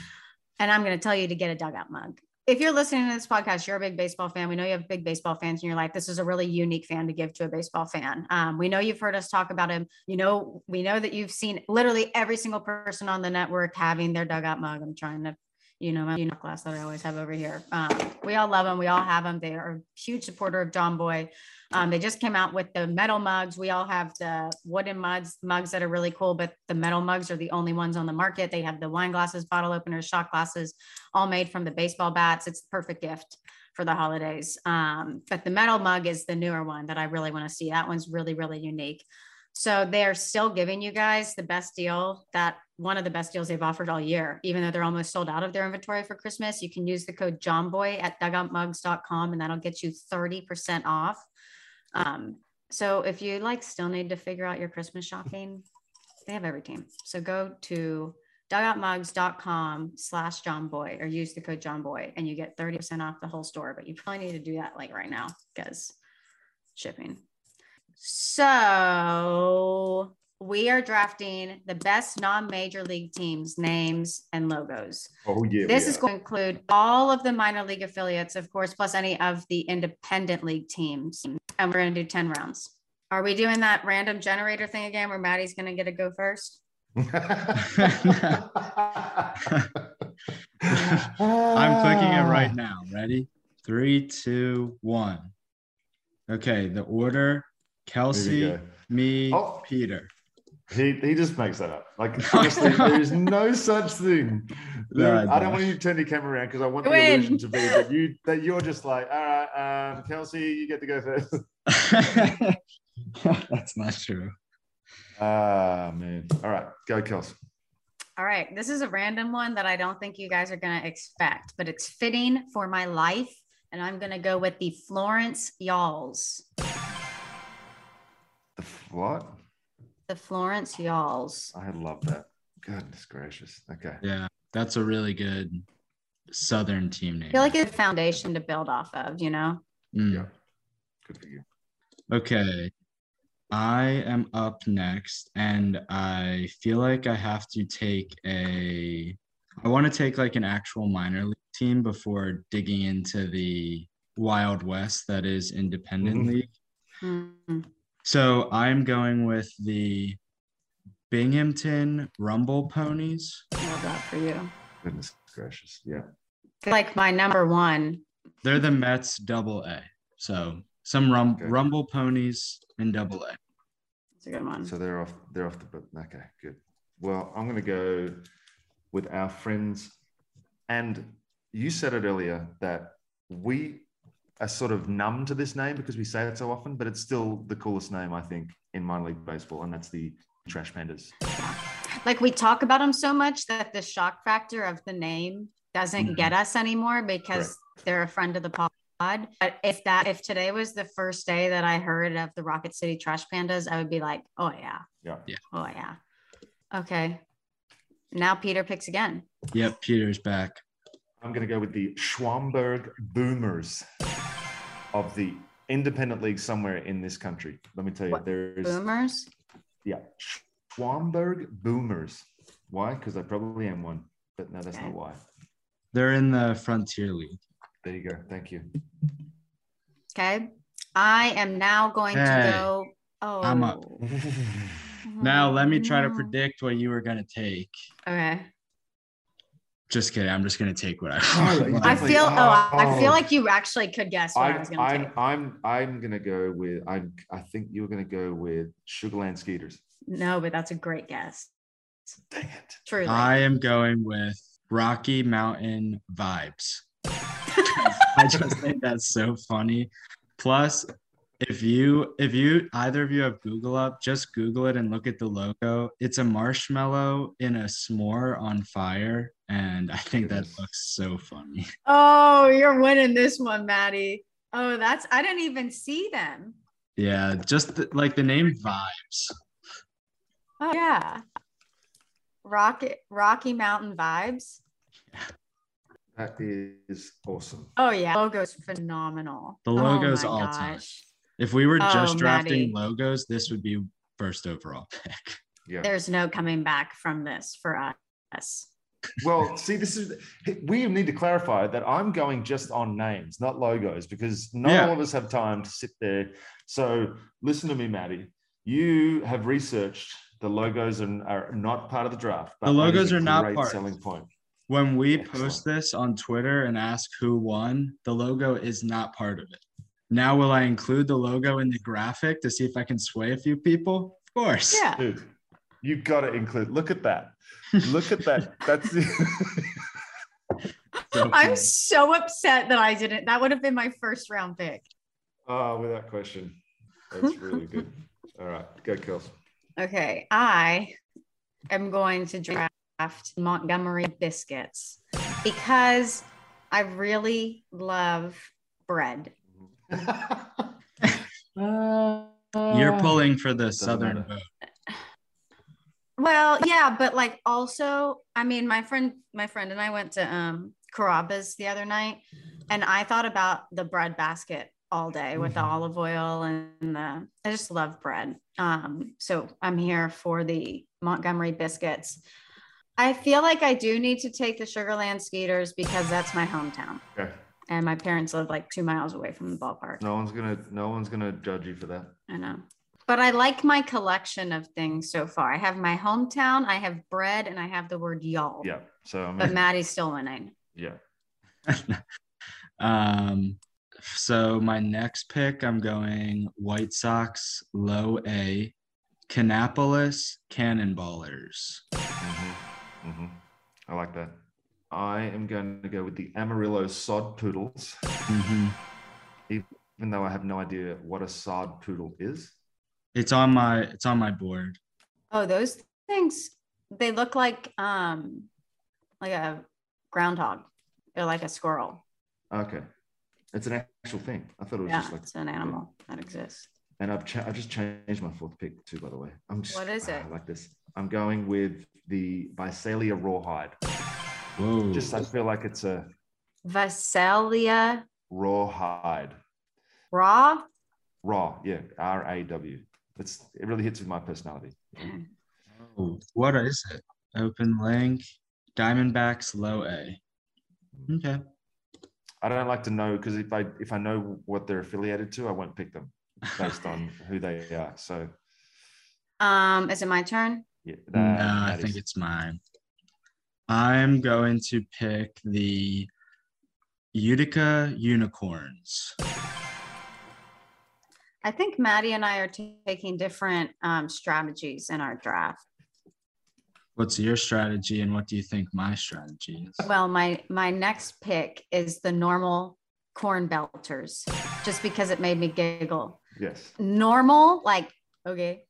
[0.60, 3.14] and i'm going to tell you to get a dugout mug if you're listening to
[3.14, 4.48] this podcast, you're a big baseball fan.
[4.48, 5.92] We know you have big baseball fans in your life.
[5.92, 8.24] This is a really unique fan to give to a baseball fan.
[8.30, 9.88] Um, we know you've heard us talk about him.
[10.06, 14.12] You know, we know that you've seen literally every single person on the network having
[14.12, 14.80] their dugout mug.
[14.80, 15.36] I'm trying to
[15.78, 17.62] you know, my you know, class that I always have over here.
[17.70, 17.90] Um,
[18.24, 18.78] we all love them.
[18.78, 19.38] We all have them.
[19.40, 21.28] They are a huge supporter of Jomboy.
[21.72, 23.58] Um, they just came out with the metal mugs.
[23.58, 27.30] We all have the wooden mugs, mugs that are really cool, but the metal mugs
[27.30, 28.50] are the only ones on the market.
[28.50, 30.74] They have the wine glasses, bottle openers, shot glasses,
[31.12, 32.46] all made from the baseball bats.
[32.46, 33.36] It's the perfect gift
[33.74, 34.56] for the holidays.
[34.64, 37.70] Um, but the metal mug is the newer one that I really want to see.
[37.70, 39.04] That one's really, really unique.
[39.58, 43.48] So they're still giving you guys the best deal that one of the best deals
[43.48, 46.60] they've offered all year, even though they're almost sold out of their inventory for Christmas.
[46.60, 51.16] You can use the code JOMBOY at dugoutmugs.com and that'll get you 30% off.
[51.94, 52.36] Um,
[52.70, 55.62] so if you like still need to figure out your Christmas shopping,
[56.26, 56.84] they have every team.
[57.06, 58.14] So go to
[58.50, 63.42] dugoutmugs.com slash jomboy or use the code jomboy and you get 30% off the whole
[63.42, 63.72] store.
[63.74, 65.94] But you probably need to do that like right now because
[66.74, 67.16] shipping.
[67.98, 69.36] So
[70.40, 75.08] we are drafting the best non-major league teams, names, and logos.
[75.26, 75.66] Oh yeah.
[75.66, 79.18] This is going to include all of the minor league affiliates, of course, plus any
[79.20, 81.24] of the independent league teams.
[81.58, 82.70] And we're going to do 10 rounds.
[83.10, 86.10] Are we doing that random generator thing again where Maddie's going to get to go
[86.14, 86.60] first?
[86.96, 87.06] I'm
[91.80, 92.82] clicking it right now.
[92.92, 93.28] Ready?
[93.64, 95.20] Three, two, one.
[96.30, 97.45] Okay, the order There you
[97.86, 99.62] Kelsey, me, Oh.
[99.66, 100.08] Peter.
[100.74, 101.86] He, he just makes that up.
[101.96, 104.48] Like honestly, there is no such thing.
[104.90, 105.52] There- No, I I don't don't.
[105.52, 107.12] want you to turn your camera around because I want the Win.
[107.20, 110.80] illusion to be that you that you're just like, all right, um, Kelsey, you get
[110.80, 111.32] to go first.
[113.50, 114.30] That's not true.
[115.20, 116.26] Ah man.
[116.42, 117.34] All right, go Kelsey.
[118.18, 118.48] All right.
[118.56, 121.52] This is a random one that I don't think you guys are going to expect,
[121.58, 123.28] but it's fitting for my life.
[123.72, 126.42] And I'm going to go with the Florence Y'alls.
[128.56, 129.26] The what?
[130.08, 131.52] The Florence Y'alls.
[131.54, 132.26] I love that.
[132.62, 133.60] Goodness gracious.
[133.70, 133.96] Okay.
[134.02, 135.62] Yeah, that's a really good
[136.32, 137.28] Southern team name.
[137.28, 139.60] I feel like it's a foundation to build off of, you know?
[139.96, 140.14] Mm.
[140.14, 140.24] Yeah.
[141.06, 141.42] Good for you.
[142.12, 142.70] Okay.
[143.50, 149.16] I am up next, and I feel like I have to take a.
[149.64, 154.64] I want to take like an actual minor league team before digging into the Wild
[154.64, 156.26] West that is independent Mhm.
[156.26, 156.50] league.
[157.02, 157.64] Mhm.
[158.10, 160.14] So I'm going with the
[161.10, 163.46] Binghamton Rumble Ponies.
[163.52, 164.48] Love that for you.
[164.84, 165.80] Goodness gracious.
[165.84, 166.02] Yeah.
[166.66, 168.02] Like my number one.
[168.44, 169.82] They're the Mets double A.
[170.18, 171.46] So some rum- Okay.
[171.46, 173.34] Rumble Ponies in double A.
[174.18, 174.64] It's a good one.
[174.64, 175.12] So they're off.
[175.32, 175.86] They're off the book.
[175.98, 176.54] Okay, good.
[177.00, 178.14] Well, I'm going to go
[178.92, 179.90] with our friends,
[180.68, 181.04] and
[181.52, 182.92] you said it earlier that
[183.28, 183.80] we
[184.40, 187.00] are sort of numb to this name because we say it so often, but it's
[187.00, 190.12] still the coolest name I think in minor league baseball, and that's the
[190.48, 191.10] Trash Pandas.
[192.04, 196.08] like we talk about them so much that the shock factor of the name doesn't
[196.10, 196.16] Mhm.
[196.16, 197.84] get us anymore because Correct.
[197.84, 198.70] they're a friend of the pod.
[198.98, 199.28] But
[199.64, 202.96] if that if today was the first day that I heard of the Rocket City
[202.96, 204.78] Trash Pandas, I would be like, oh yeah.
[205.02, 205.16] Yeah.
[205.26, 205.36] Yeah.
[205.52, 205.96] Oh yeah.
[206.74, 207.20] Okay.
[208.12, 209.24] Now Peter picks again.
[209.52, 210.60] Yep, Peter's back.
[211.22, 213.82] I'm going to go with the Schaumburg Boomers
[214.98, 215.34] of the
[215.68, 217.58] independent league somewhere in this country.
[217.76, 218.24] Let me tell you, What?
[218.24, 219.28] there's Boomers.
[219.84, 219.98] yeah,
[220.72, 222.24] Schaumburg Boomers.
[222.70, 222.94] Why?
[222.94, 224.04] Because I probably am one,
[224.38, 224.86] but no, that's Okay.
[224.86, 225.12] not why.
[225.92, 227.38] They're in the Frontier League.
[227.84, 228.16] There you go.
[228.28, 228.62] Thank you.
[230.18, 230.48] Okay.
[230.94, 232.86] I am now going Hey, to go.
[233.22, 233.84] Oh I'm up.
[235.22, 236.16] Now let me try to mm.
[236.16, 237.70] predict what you were gonna take.
[238.08, 238.40] Okay.
[239.88, 240.28] Just kidding.
[240.28, 241.20] I'm just gonna take what I.
[241.22, 242.98] Oh, you I Definitely- feel oh, I oh.
[242.98, 243.12] feel oh.
[243.12, 245.12] like you actually could guess what I, I, was gonna I'm, take.
[245.16, 246.82] I'm, I'm gonna go with.
[246.88, 247.12] I'm.
[247.30, 249.78] I think you're gonna go with Sugarland Skeeters.
[250.08, 251.48] No, but that's a great guess.
[252.30, 252.74] Dang it!
[252.86, 253.06] Truly.
[253.06, 256.80] I am going with Rocky Mountain vibes.
[257.04, 259.90] I just think that's so funny.
[260.38, 260.84] Plus,
[261.40, 265.06] if you if you either of you have Google up, just Google it and look
[265.06, 265.90] at the logo.
[266.00, 271.66] It's a marshmallow in a s'more on fire, and I think that looks so funny.
[271.86, 274.24] oh, you're winning this one, Maddie.
[274.52, 276.54] Oh, that's I didn't even see them.
[276.96, 279.30] Yeah, just the, like the name vibes.
[280.60, 281.20] Oh yeah.
[282.44, 284.60] Rocket Rocky Mountain vibes.
[286.16, 287.66] That is awesome.
[287.76, 288.14] Oh yeah.
[288.14, 289.60] Logo's phenomenal.
[289.66, 290.78] The Oh, logo's my all time.
[291.38, 291.48] Gosh.
[291.48, 292.88] If we were just Oh, drafting Maddie.
[292.88, 293.82] logos, this would be
[294.18, 295.36] first overall pick.
[295.68, 295.82] Yeah.
[295.82, 298.68] There's no coming back from this for us.
[299.24, 300.12] Well, see, this is
[300.64, 304.86] we need to clarify that I'm going just on names, not logos, because not Yeah.
[304.86, 306.30] all of us have time to sit there.
[306.66, 308.26] So listen to me, Maddie.
[308.64, 312.54] You have researched the logos and are not part of the draft.
[312.60, 313.70] The logos are not great part.
[313.70, 314.24] Selling point.
[314.68, 315.42] When we Excellent.
[315.44, 319.64] post this on Twitter and ask who won, the logo is not part of it.
[320.10, 323.32] Now, will I include the logo in the graphic to see if I can sway
[323.32, 324.18] a few people?
[324.28, 324.76] Of course.
[324.80, 324.94] Yeah.
[324.96, 325.22] Dude,
[325.82, 326.70] you got to include.
[326.70, 327.30] Look at that.
[327.88, 328.54] Look at that.
[328.66, 329.02] That's the.
[331.12, 333.26] So I'm so upset that I didn't.
[333.26, 334.82] That would have been my first round pick.
[335.48, 336.54] oh, without question.
[337.12, 337.90] That's really good.
[338.38, 339.30] All right, go, Kels.
[339.78, 340.94] Okay, I
[341.70, 345.00] am going to draft Montgomery biscuits
[345.42, 346.22] because
[346.70, 348.36] I really love
[348.86, 349.32] bread.
[352.72, 354.42] You're pulling for the southern vote.
[356.18, 360.26] Well, yeah, but like also, I mean, my friend, my friend and I went to
[360.34, 362.22] um Carrabba's the other night,
[362.70, 365.64] and I thought about the bread basket all day with the Mhm.
[365.64, 367.28] olive oil and the.
[367.44, 368.36] I just love bread.
[368.58, 372.22] Um, so I'm here for the Montgomery biscuits.
[372.96, 377.00] I feel like I do need to take the Sugarland Skeeters because that's my hometown,
[377.18, 377.30] Okay.
[377.68, 380.02] And my parents live like two miles away from the ballpark.
[380.02, 380.56] No one's gonna.
[380.70, 382.06] No one's gonna judge you for that.
[382.30, 382.56] I know.
[383.06, 385.52] But I like my collection of things so far.
[385.52, 388.62] I have my hometown, I have bread, and I have the word y'all.
[388.64, 388.80] Yeah.
[389.04, 390.52] So I mean, But Maddie's still winning.
[390.74, 390.94] yeah.
[392.80, 393.58] um,
[394.00, 398.74] so my next pick, I'm going White Sox low A,
[399.28, 401.80] Kannapolis Cannonballers.
[401.94, 403.10] Mm-hmm.
[403.10, 403.26] Mm-hmm.
[403.88, 404.30] I like that.
[404.90, 408.72] I am going to go with the Amarillo Sod Poodles, Mhm.
[409.48, 412.52] even though I have no idea what a sod poodle is.
[413.14, 414.78] It's on my it's on my board.
[415.32, 416.50] Oh, those things,
[416.90, 418.44] they look like um
[419.20, 419.64] like a
[420.10, 420.64] groundhog.
[421.14, 422.04] They're like a squirrel.
[422.52, 422.82] Okay.
[423.54, 423.72] It's an
[424.04, 424.50] actual thing.
[424.60, 426.68] I thought it was Yeah, just like, it's an animal that exists.
[427.00, 429.30] and I've, cha- I just changed my fourth pick too, by the way.
[429.48, 430.22] I'm just, What is it?
[430.24, 430.68] I like this.
[430.94, 433.70] I'm going with the Visalia Rawhide.
[434.58, 434.92] Whoa.
[434.92, 436.06] Just, I feel like it's a
[436.64, 438.04] Visalia.
[438.30, 439.34] rawhide.
[440.12, 440.62] Raw.
[441.22, 442.78] Raw, yeah, R A W.
[443.18, 444.72] It's it really hits with my personality.
[445.98, 447.02] Oh, what is it?
[447.36, 448.22] Open link.
[448.76, 450.20] Diamondbacks low A.
[451.10, 451.40] Okay.
[452.42, 455.48] I don't like to know because if I if I know what they're affiliated to,
[455.48, 456.12] I won't pick them
[456.58, 457.92] based on who they are.
[457.96, 458.28] So
[459.40, 460.64] Um, is it my turn?
[460.84, 462.60] yeah, no, that- I that think it's mine.
[463.68, 466.08] I'm going to pick the
[467.12, 469.14] Utica Unicorns.
[471.42, 472.50] I think Maddie and I are
[472.86, 475.64] taking different um, strategies in our draft.
[476.94, 479.86] What's your strategy and what do you think my strategy is?
[479.86, 482.78] Well, my my next pick is the normal
[483.14, 484.24] corn belters,
[484.64, 486.20] just because it made me giggle.
[486.40, 487.90] yes, Normal, like
[488.26, 488.64] okay,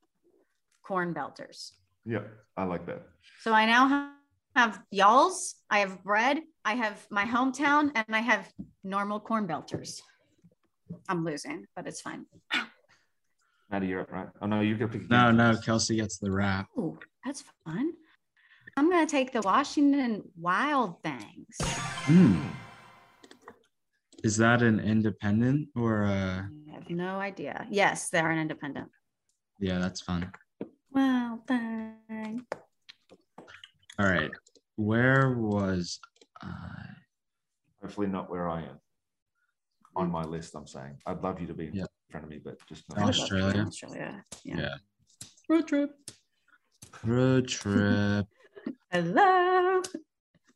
[0.83, 1.71] corn belters.
[2.05, 2.23] yeah,
[2.57, 3.03] I like that.
[3.43, 4.13] So I now ha-
[4.57, 8.51] have y'all's, I have bread, I have my hometown, and I have
[8.83, 10.01] normal corn belters.
[11.09, 12.25] I'm losing, but it's fine.
[13.71, 14.29] Maddie, you're up, right?
[14.41, 15.11] Oh no, you're gonna pick.
[15.11, 15.57] No, no.
[15.65, 16.69] Kelsey gets the wrap.
[16.79, 17.93] Oh, that's fun.
[18.77, 21.57] I'm gonna take the Washington Wild Things.
[21.61, 22.43] Hmm.
[24.23, 27.67] Is that an independent or a I have no idea.
[27.71, 28.89] Yes, they're an independent.
[29.61, 30.31] yeah, that's fun.
[30.93, 32.47] Wild Thing.
[33.99, 34.31] All right.
[34.77, 35.99] Where was
[36.43, 36.49] I?
[37.83, 38.81] Hopefully not where I am
[39.95, 40.13] on mm.
[40.13, 40.55] my list.
[40.55, 41.83] I'm saying I'd love you to be Yeah.
[41.83, 43.07] in front of me, but just not.
[43.07, 43.67] would love to be in Australia.
[43.67, 44.25] Australia.
[44.45, 44.57] Yeah.
[44.59, 44.75] Yeah.
[45.49, 45.91] Road trip.
[47.05, 48.27] Road trip.
[48.91, 49.83] Hello.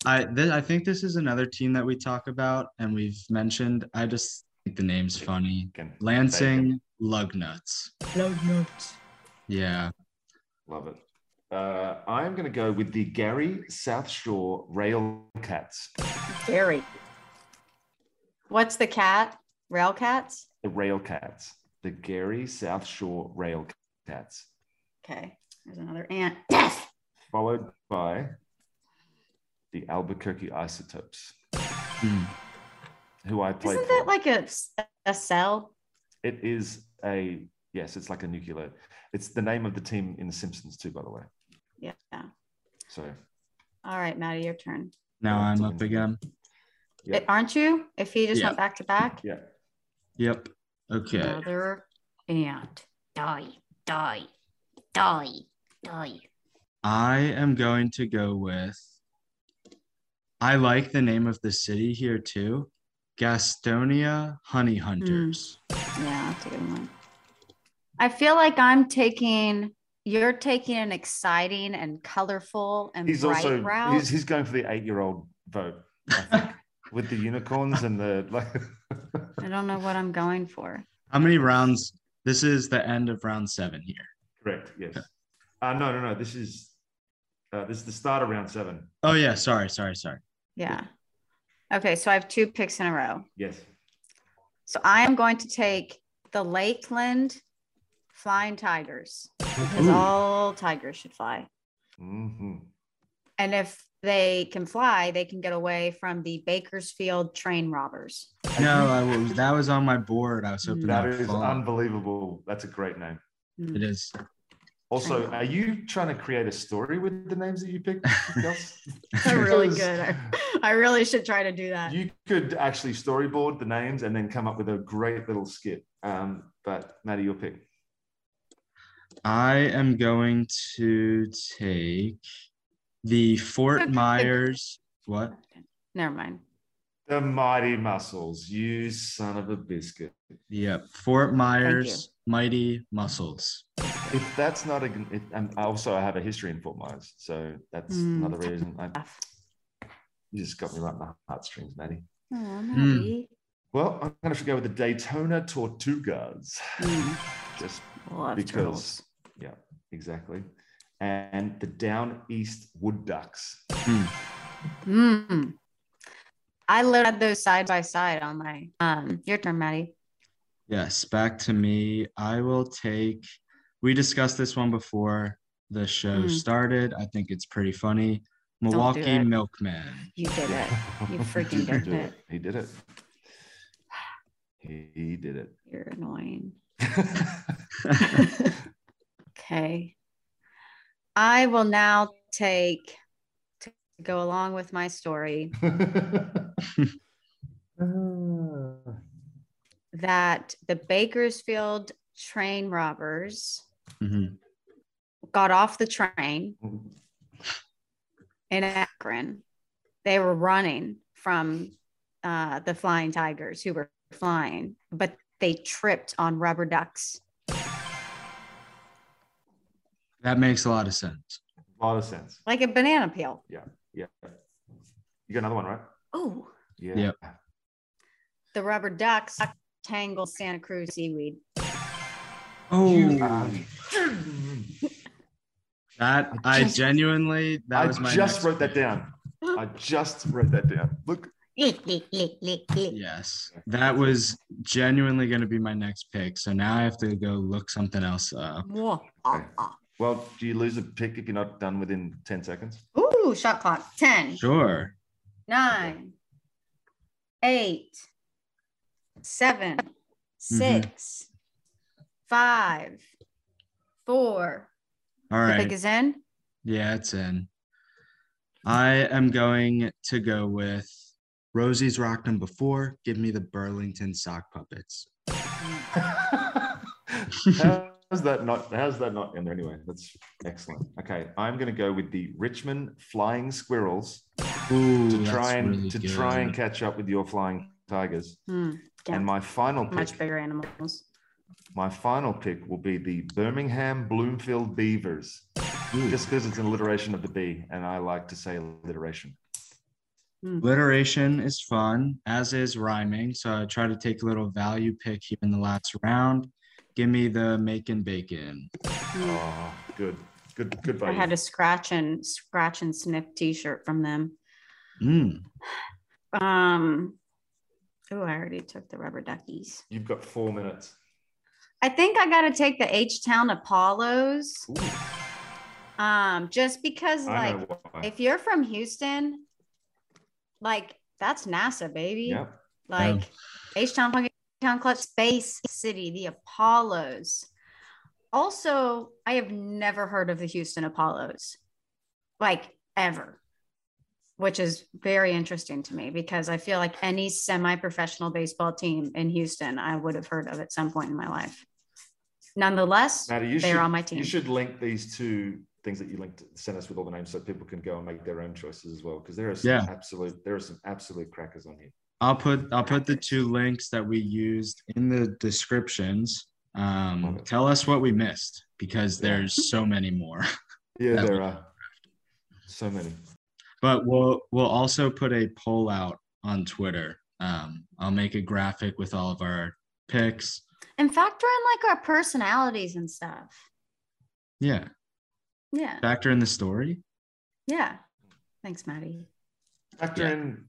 [0.06, 3.84] I th- I think this is another team that we talk about and we've mentioned.
[3.94, 5.70] I just think the name's funny.
[5.74, 7.90] Again, Lansing Lugnuts.
[8.16, 8.94] Love notes.
[9.48, 9.90] Yeah.
[10.68, 10.96] Love it.
[11.50, 15.90] Uh, I'm going to go with the Gary South Shore Rail Cats.
[16.46, 16.82] Gary.
[18.48, 19.36] What's the cat?
[19.68, 20.46] Rail cats?
[20.62, 21.54] The Rail Cats.
[21.82, 23.66] The Gary South Shore Rail
[24.06, 24.46] Cats.
[25.04, 25.36] Okay.
[25.64, 26.36] There's another ant.
[26.48, 26.88] Death.
[27.32, 28.26] Followed by
[29.72, 32.24] the Albuquerque Isotopes, Hmm.
[33.28, 33.94] who I played Isn't for.
[33.94, 34.46] that like a,
[35.06, 35.74] a cell?
[36.24, 37.40] it is a,
[37.72, 38.70] yes, it's like a nuclear.
[39.12, 41.22] It's the name of the team in The Simpsons, too, by the way.
[41.80, 41.92] Yeah.
[42.88, 43.04] So,
[43.84, 44.90] All right, Maddie, your turn.
[45.20, 46.18] Now I'm up again.
[47.04, 47.16] yeah.
[47.18, 47.86] Eh, Aren't you?
[47.96, 48.48] If he just Yeah.
[48.48, 49.20] went back to back.
[49.24, 49.38] yeah.
[50.16, 50.48] Yep.
[50.92, 51.20] Okay.
[51.20, 51.86] Another
[52.28, 52.84] ant.
[53.14, 53.46] Die.
[53.86, 54.22] Die.
[54.94, 55.28] Die.
[55.84, 56.20] Die.
[56.82, 58.78] I am going to go with
[60.40, 62.70] I like the name of the city here too.
[63.18, 65.58] Gastonia Honey Hunters.
[65.70, 65.76] Yeah,
[66.32, 66.88] that's a good one.
[67.98, 69.72] I feel like I'm taking
[70.10, 73.94] you're taking an exciting and colorful and He's bright also, route.
[73.94, 75.76] he's, he's going for the eight year old vote,
[76.10, 76.50] I think,
[76.92, 78.48] with the unicorns and the, like,
[79.40, 80.84] I don't know what I'm going for.
[81.08, 81.92] How many rounds?
[82.24, 84.04] This is the end of round seven here.
[84.42, 84.98] correct, yes.
[85.62, 86.14] Uh, no, no, no.
[86.14, 86.70] This is,
[87.52, 88.88] uh, this is the start of round seven.
[89.02, 90.18] Oh yeah, sorry, sorry, sorry.
[90.56, 90.84] Yeah.
[91.72, 93.24] Okay, so I have two picks in a row.
[93.36, 93.60] Yes.
[94.64, 95.98] So I am going to take
[96.32, 97.40] the Lakeland
[98.22, 99.92] Flying Tigers because Ooh.
[99.92, 101.46] all tigers should fly.
[101.98, 102.56] hmm
[103.38, 108.28] And if they can fly, they can get away from the Bakersfield train robbers.
[108.60, 110.44] No, I was that was on my board.
[110.44, 111.42] I was hoping that, That would is fall.
[111.42, 112.42] unbelievable.
[112.46, 113.18] That's a great name.
[113.58, 114.12] It is.
[114.90, 118.04] Also, are you trying to create a story with the names that you picked?
[118.42, 118.74] Kels?
[119.24, 120.00] They're really good.
[120.00, 120.16] I,
[120.62, 121.92] I really should try to do that.
[121.92, 125.86] You could actually storyboard the names and then come up with a great little skit.
[126.02, 127.66] Um, but Maddie, your pick.
[129.24, 130.46] I am going
[130.76, 132.16] to take
[133.04, 134.78] the Fort Myers.
[135.04, 135.34] What?
[135.94, 136.38] Never mind.
[137.08, 138.48] The Mighty Mussels.
[138.48, 140.12] You son of a biscuit.
[140.48, 140.86] Yep.
[140.92, 143.64] Fort Myers Mighty Mussels.
[143.78, 147.54] If that's not a, it, and also I have a history in Fort Myers, so
[147.72, 148.16] that's Mm.
[148.26, 148.76] another reason.
[148.78, 148.90] I,
[150.32, 152.02] you just got me right in the heartstrings, Maddie.
[152.32, 152.36] Oh.
[152.62, 153.28] Maddie.
[153.72, 157.16] Well, I'm going to go with the Daytona Tortugas, Mm.
[157.58, 159.02] just Love because, turtles.
[159.40, 159.54] Yeah,
[159.92, 160.42] exactly.
[161.00, 163.64] And the Down East Wood Ducks.
[164.86, 165.54] Mm.
[166.68, 169.94] I literally had those side by side on my um your turn, Maddie.
[170.68, 172.06] Yes, back to me.
[172.16, 173.24] I will take.
[173.82, 175.38] We discussed this one before
[175.70, 176.30] the show Mm.
[176.30, 176.94] started.
[176.94, 178.22] I think it's pretty funny.
[178.60, 179.24] Milwaukee it.
[179.24, 180.12] Milkman.
[180.16, 180.68] You did it.
[181.10, 182.12] You freaking did did it.
[182.28, 182.68] He did it.
[184.58, 185.50] He, he did it.
[185.72, 186.52] You're annoying.
[189.50, 189.96] Okay.
[191.16, 192.96] I will now take
[193.62, 195.50] to go along with my story.
[199.92, 203.64] that the Bakersfield train robbers
[204.00, 204.38] Mhm.
[205.32, 206.54] got off the train
[208.50, 209.42] in Akron.
[210.04, 211.72] They were running from
[212.22, 217.20] uh, the flying tigers who were flying, but they tripped on rubber ducks.
[220.22, 221.40] That makes a lot of sense.
[221.80, 222.40] A lot of sense.
[222.46, 223.42] like a banana peel.
[223.48, 223.60] Yeah.
[223.94, 224.06] Yeah.
[225.28, 225.80] You got another one, right?
[226.12, 226.48] Oh,
[226.78, 226.94] Yeah.
[226.96, 227.16] Yep.
[228.54, 229.38] the rubber ducks
[229.84, 231.36] tangle Santa Cruz seaweed.
[232.70, 233.08] Oh,
[235.98, 239.12] that I just- genuinely that I was my just wrote that down.
[239.42, 240.96] I just wrote that down.
[241.06, 241.28] Look.
[241.56, 246.38] Yes, that was genuinely going to be my next pick.
[246.38, 248.64] So now I have to go look something else up.
[249.24, 249.76] Ah, ah.
[250.00, 252.86] Well, do you lose a pick if you're not done within 10 seconds?
[252.98, 253.84] Ooh, shot clock.
[253.98, 254.94] 10, Sure.
[255.46, 256.12] 9,
[257.44, 257.98] 8,
[259.20, 260.56] 7, Mm-hmm.
[260.56, 261.26] 6,
[262.30, 263.02] 5,
[264.06, 264.68] 4.
[265.30, 265.46] All right.
[265.46, 265.62] The right.
[265.62, 266.14] pick is in.
[266.64, 267.48] Yeah, it's in.
[268.64, 270.90] I am going to go with
[271.52, 272.96] Rosie's rocked them before.
[273.04, 275.08] Give me the Burlington sock puppets.
[278.10, 279.76] how's that not how's that not in there anyway?
[279.86, 280.86] That's excellent.
[281.00, 284.22] Okay, I'm gonna go with the Richmond Flying Squirrels
[284.72, 286.10] Ooh, to try and really to good.
[286.10, 288.38] try and catch up with your flying tigers.
[288.48, 288.72] Hmm,
[289.08, 291.04] yeah, And my final pick, much bigger animals.
[291.74, 295.42] my final pick will be the Birmingham Bloomfield Beavers.
[295.94, 296.08] Ooh.
[296.10, 299.36] Just because it's an alliteration of the B, and I like to say alliteration.
[300.42, 303.34] Alliteration is fun, as is rhyming.
[303.34, 306.46] So I try to take a little value pick here in the last round.
[306.96, 308.68] Give me the making bacon.
[308.86, 310.16] Oh, good,
[310.54, 311.02] good, good.
[311.02, 311.34] I had you.
[311.34, 314.32] a scratch and scratch and sniff t-shirt from them.
[315.02, 315.42] Mm.
[316.32, 317.14] Um
[318.12, 319.82] oh, I already took the rubber duckies.
[319.88, 320.94] You've got four minutes.
[321.82, 324.66] I think I gotta take the H Town Apollos.
[324.70, 327.68] Ooh, Um, just because I like
[328.04, 329.46] if you're from Houston,
[330.60, 332.24] like that's NASA, baby.
[332.24, 332.52] Yep.
[332.88, 333.22] Like
[333.76, 334.30] H Town Punky
[334.60, 337.46] Town Clutch Space City, the Apollos.
[338.32, 341.56] Also, I have never heard of the Houston Apollos,
[342.38, 343.40] like ever,
[344.36, 349.12] which is very interesting to me because I feel like any semi professional baseball team
[349.14, 351.64] in Houston, I would have heard of at some point in my life.
[352.54, 354.18] Nonetheless, Maddie, you they're should, on my team.
[354.18, 357.30] You should link these two things that you linked, send us with all the names
[357.30, 359.18] so people can go and make their own choices as well.
[359.18, 359.86] Because there are some Yeah.
[359.88, 361.92] absolute, there are some absolute crackers on here.
[362.20, 366.46] I'll put I'll put the two links that we used in the descriptions.
[366.74, 370.44] Um, tell us what we missed because there's so many more.
[370.98, 371.66] Yeah, there would- are
[372.66, 373.10] so many.
[373.80, 377.18] But we'll we'll also put a poll out on Twitter.
[377.40, 379.74] Um, I'll make a graphic with all of our
[380.08, 380.60] picks.
[380.98, 383.46] and factor in like our personalities and stuff.
[384.60, 384.88] Yeah,
[385.72, 385.98] Yeah.
[386.00, 387.02] factor in the story.
[387.66, 387.96] Yeah.
[388.62, 389.26] Thanks, Maddie.
[389.96, 390.32] Factor Yeah.
[390.32, 390.64] in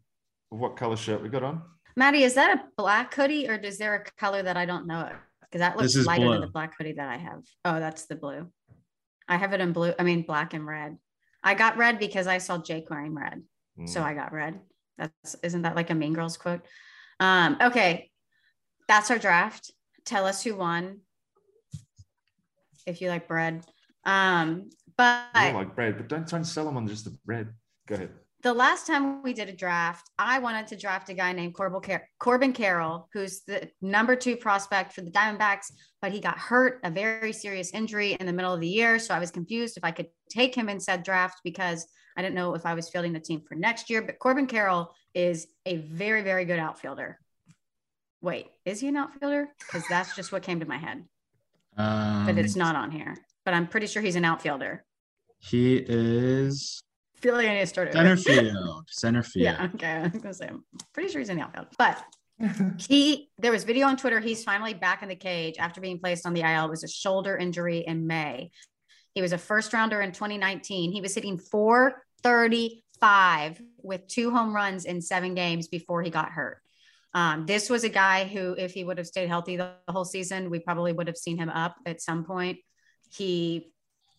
[0.52, 1.64] what color shirt we got on.
[1.96, 5.00] Maddie, is that a black hoodie or is there a color that I don't know
[5.02, 5.14] of?
[5.42, 7.42] Because that looks This is lighter than the black hoodie that I have.
[7.66, 8.48] Oh, that's the blue.
[9.28, 9.94] I have it in blue.
[9.98, 10.98] I mean, black and red.
[11.44, 13.42] I got red because I saw Jake wearing red.
[13.86, 14.04] So Mm.
[14.04, 14.60] I got red.
[14.98, 16.62] That's isn't that like a Mean Girls quote?
[17.20, 18.12] Um, okay.
[18.88, 19.72] That's our draft.
[20.06, 21.00] Tell us who won.
[22.86, 23.64] If you like bread.
[24.06, 27.18] Um, but You don't like bread, but don't try and sell them on just the
[27.26, 27.54] bread.
[27.88, 28.10] Go ahead.
[28.44, 31.82] The last time we did a draft, I wanted to draft a guy named Corbin,
[31.82, 35.72] Car- Corbin Carroll, who's the number two prospect for the Diamondbacks,
[36.02, 39.00] but he got hurt, a very serious injury in the middle of the year.
[39.00, 41.88] So I was confused if I could take him in said draft because
[42.18, 44.02] I didn't know if I was fielding the team for next year.
[44.02, 47.20] But Corbin Carroll is a very, very good outfielder.
[48.22, 49.50] Wait, is he an outfielder?
[49.60, 51.04] Because that's just what came to my head,
[51.78, 53.16] Um, but it's not on here.
[53.46, 54.84] But I'm pretty sure he's an outfielder.
[55.40, 56.84] He is
[57.22, 58.22] feel like I need to start center over.
[58.22, 58.90] field.
[58.90, 59.44] Center field.
[59.44, 59.88] Yeah, okay.
[59.88, 60.64] I was gonna say I'm
[60.94, 61.68] pretty sure he's in the outfield.
[61.78, 62.04] But
[62.80, 64.20] he there was video on Twitter.
[64.20, 66.66] He's finally back in the cage after being placed on the IL.
[66.66, 68.50] It was a shoulder injury in May.
[69.14, 70.92] He was a first rounder in 2019.
[70.92, 76.62] He was hitting 435 with two home runs in seven games before he got hurt.
[77.14, 80.50] Um, this was a guy who, if he would have stayed healthy the whole season,
[80.50, 82.60] we probably would have seen him up at some point.
[83.12, 83.74] He,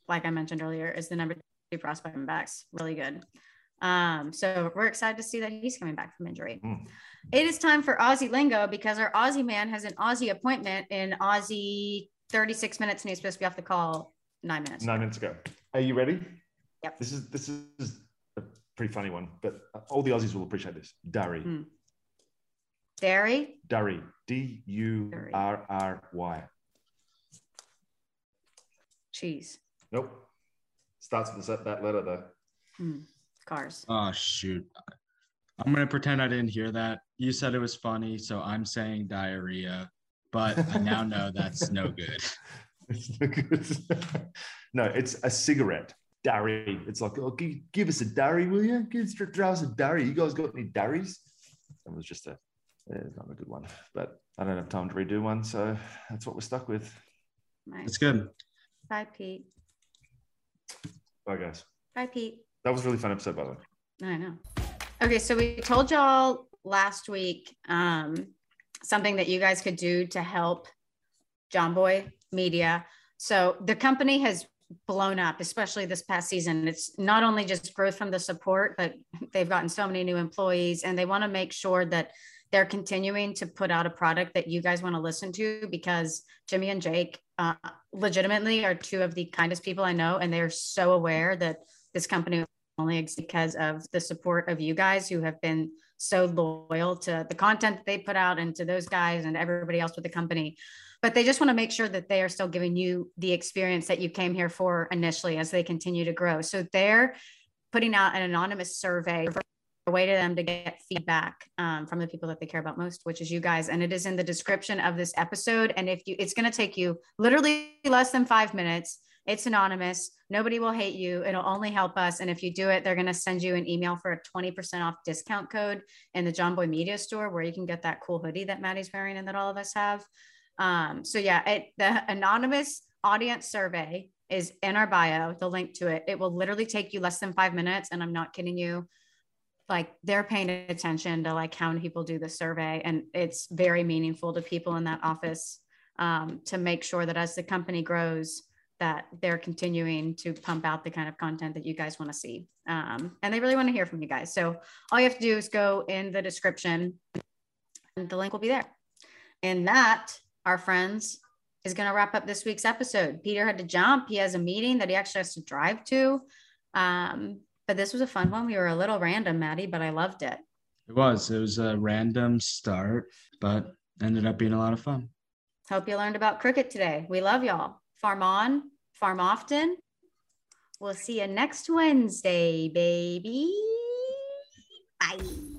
[0.08, 1.36] like I mentioned earlier, is the number
[1.78, 2.66] prospect backs.
[2.72, 3.22] Really good.
[3.80, 6.60] Um, so we're excited to see that he's coming back from injury.
[6.64, 6.86] Mm.
[7.32, 11.16] It is time for Aussie lingo because our Aussie man has an Aussie appointment in
[11.20, 14.84] Aussie 36 minutes and he's supposed to be off the call nine minutes.
[14.84, 15.34] Nine minutes ago.
[15.74, 16.20] Are you ready?
[16.84, 16.98] Yep.
[16.98, 18.00] This is this is
[18.36, 18.42] a
[18.76, 20.94] pretty funny one, but all the Aussies will appreciate this.
[21.10, 21.40] Durry.
[21.40, 21.62] Hmm.
[23.00, 23.56] Dairy.
[23.66, 24.00] Durry.
[24.28, 26.44] D U R R Y.
[29.12, 29.58] Cheese.
[29.90, 30.26] Nope.
[31.02, 32.22] Starts with that, that letter though.
[32.76, 32.98] Hmm.
[33.44, 33.84] Cars.
[33.88, 34.64] Oh shoot.
[35.58, 37.00] I'm gonna pretend I didn't hear that.
[37.18, 39.90] You said it was funny, so I'm saying diarrhea,
[40.30, 42.22] but I now know that's no good.
[42.88, 43.66] It's no good.
[44.74, 45.92] no, it's a cigarette.
[46.22, 46.80] Durry.
[46.86, 48.84] It's like, oh, give, give us a durry, will you?
[48.84, 50.04] Give us, throw us a durry.
[50.04, 51.18] You guys got any durries?
[51.84, 52.38] It was just a,
[52.86, 55.76] it's not a good one, but I don't have time to redo one, so
[56.08, 56.94] that's what we're stuck with.
[57.66, 57.88] Nice.
[57.88, 58.28] It's good.
[58.88, 59.46] Bye, Pete.
[61.26, 61.64] Bye, guys.
[61.94, 62.40] Bye, Pete.
[62.64, 63.56] That was a really fun episode, by the way.
[64.02, 64.34] I know.
[65.02, 68.28] Okay, so we told y'all last week um,
[68.82, 70.68] something that you guys could do to help
[71.52, 72.84] Jomboy Media.
[73.18, 74.46] So the company has
[74.86, 76.66] blown up, especially this past season.
[76.66, 78.94] It's not only just growth from the support, but
[79.32, 82.12] they've gotten so many new employees and they want to make sure that
[82.50, 86.22] they're continuing to put out a product that you guys want to listen to because
[86.48, 87.54] Jimmy and Jake uh,
[87.92, 90.18] legitimately are two of the kindest people I know.
[90.18, 91.58] And they're so aware that
[91.94, 92.44] this company
[92.78, 97.26] only exists because of the support of you guys who have been so loyal to
[97.28, 100.10] the content that they put out and to those guys and everybody else with the
[100.10, 100.56] company
[101.02, 103.88] but they just want to make sure that they are still giving you the experience
[103.88, 106.40] that you came here for initially as they continue to grow.
[106.40, 107.16] So they're
[107.72, 109.26] putting out an anonymous survey
[109.90, 113.00] way to them to get feedback um, from the people that they care about most
[113.04, 113.68] which is you guys.
[113.68, 115.72] And it is in the description of this episode.
[115.76, 118.98] And if you it's going to take you literally less than five minutes.
[119.24, 120.10] It's anonymous.
[120.30, 121.24] Nobody will hate you.
[121.24, 122.18] It'll only help us.
[122.18, 124.80] And if you do it they're going to send you an email for a 20%
[124.82, 125.82] off discount code
[126.14, 129.16] in the jomboy media store where you can get that cool hoodie that maddie's wearing
[129.16, 130.04] and that all of us have.
[130.58, 135.88] Um, so yeah, it, the anonymous audience survey is in our bio, the link to
[135.88, 136.04] it.
[136.08, 137.90] It will literally take you less than five minutes.
[137.92, 138.88] And I'm not kidding you.
[139.72, 142.82] Like they're paying attention to like how people do the survey.
[142.84, 145.60] And it's very meaningful to people in that office
[145.98, 148.42] um, to make sure that as the company grows,
[148.80, 152.18] that they're continuing to pump out the kind of content that you guys want to
[152.18, 152.46] see.
[152.66, 154.34] Um, and they really want to hear from you guys.
[154.34, 154.56] So
[154.90, 156.94] all you have to do is go in the description
[157.96, 158.66] and the link will be there.
[159.42, 160.12] And that
[160.44, 161.18] our friends,
[161.64, 163.22] is going to wrap up this week's episode.
[163.22, 164.08] Peter had to jump.
[164.08, 166.20] He has a meeting that he actually has to drive to.
[166.74, 168.46] Um, but this was a fun one.
[168.46, 170.38] We were a little random, Maddie, but I loved it.
[170.88, 171.30] It was.
[171.30, 173.08] It was a random start,
[173.40, 175.08] but ended up being a lot of fun.
[175.68, 177.06] Hope you learned about cricket today.
[177.08, 177.76] We love y'all.
[177.96, 179.76] Farm on, farm often.
[180.80, 183.54] We'll see you next Wednesday, baby.
[185.00, 185.51] Bye.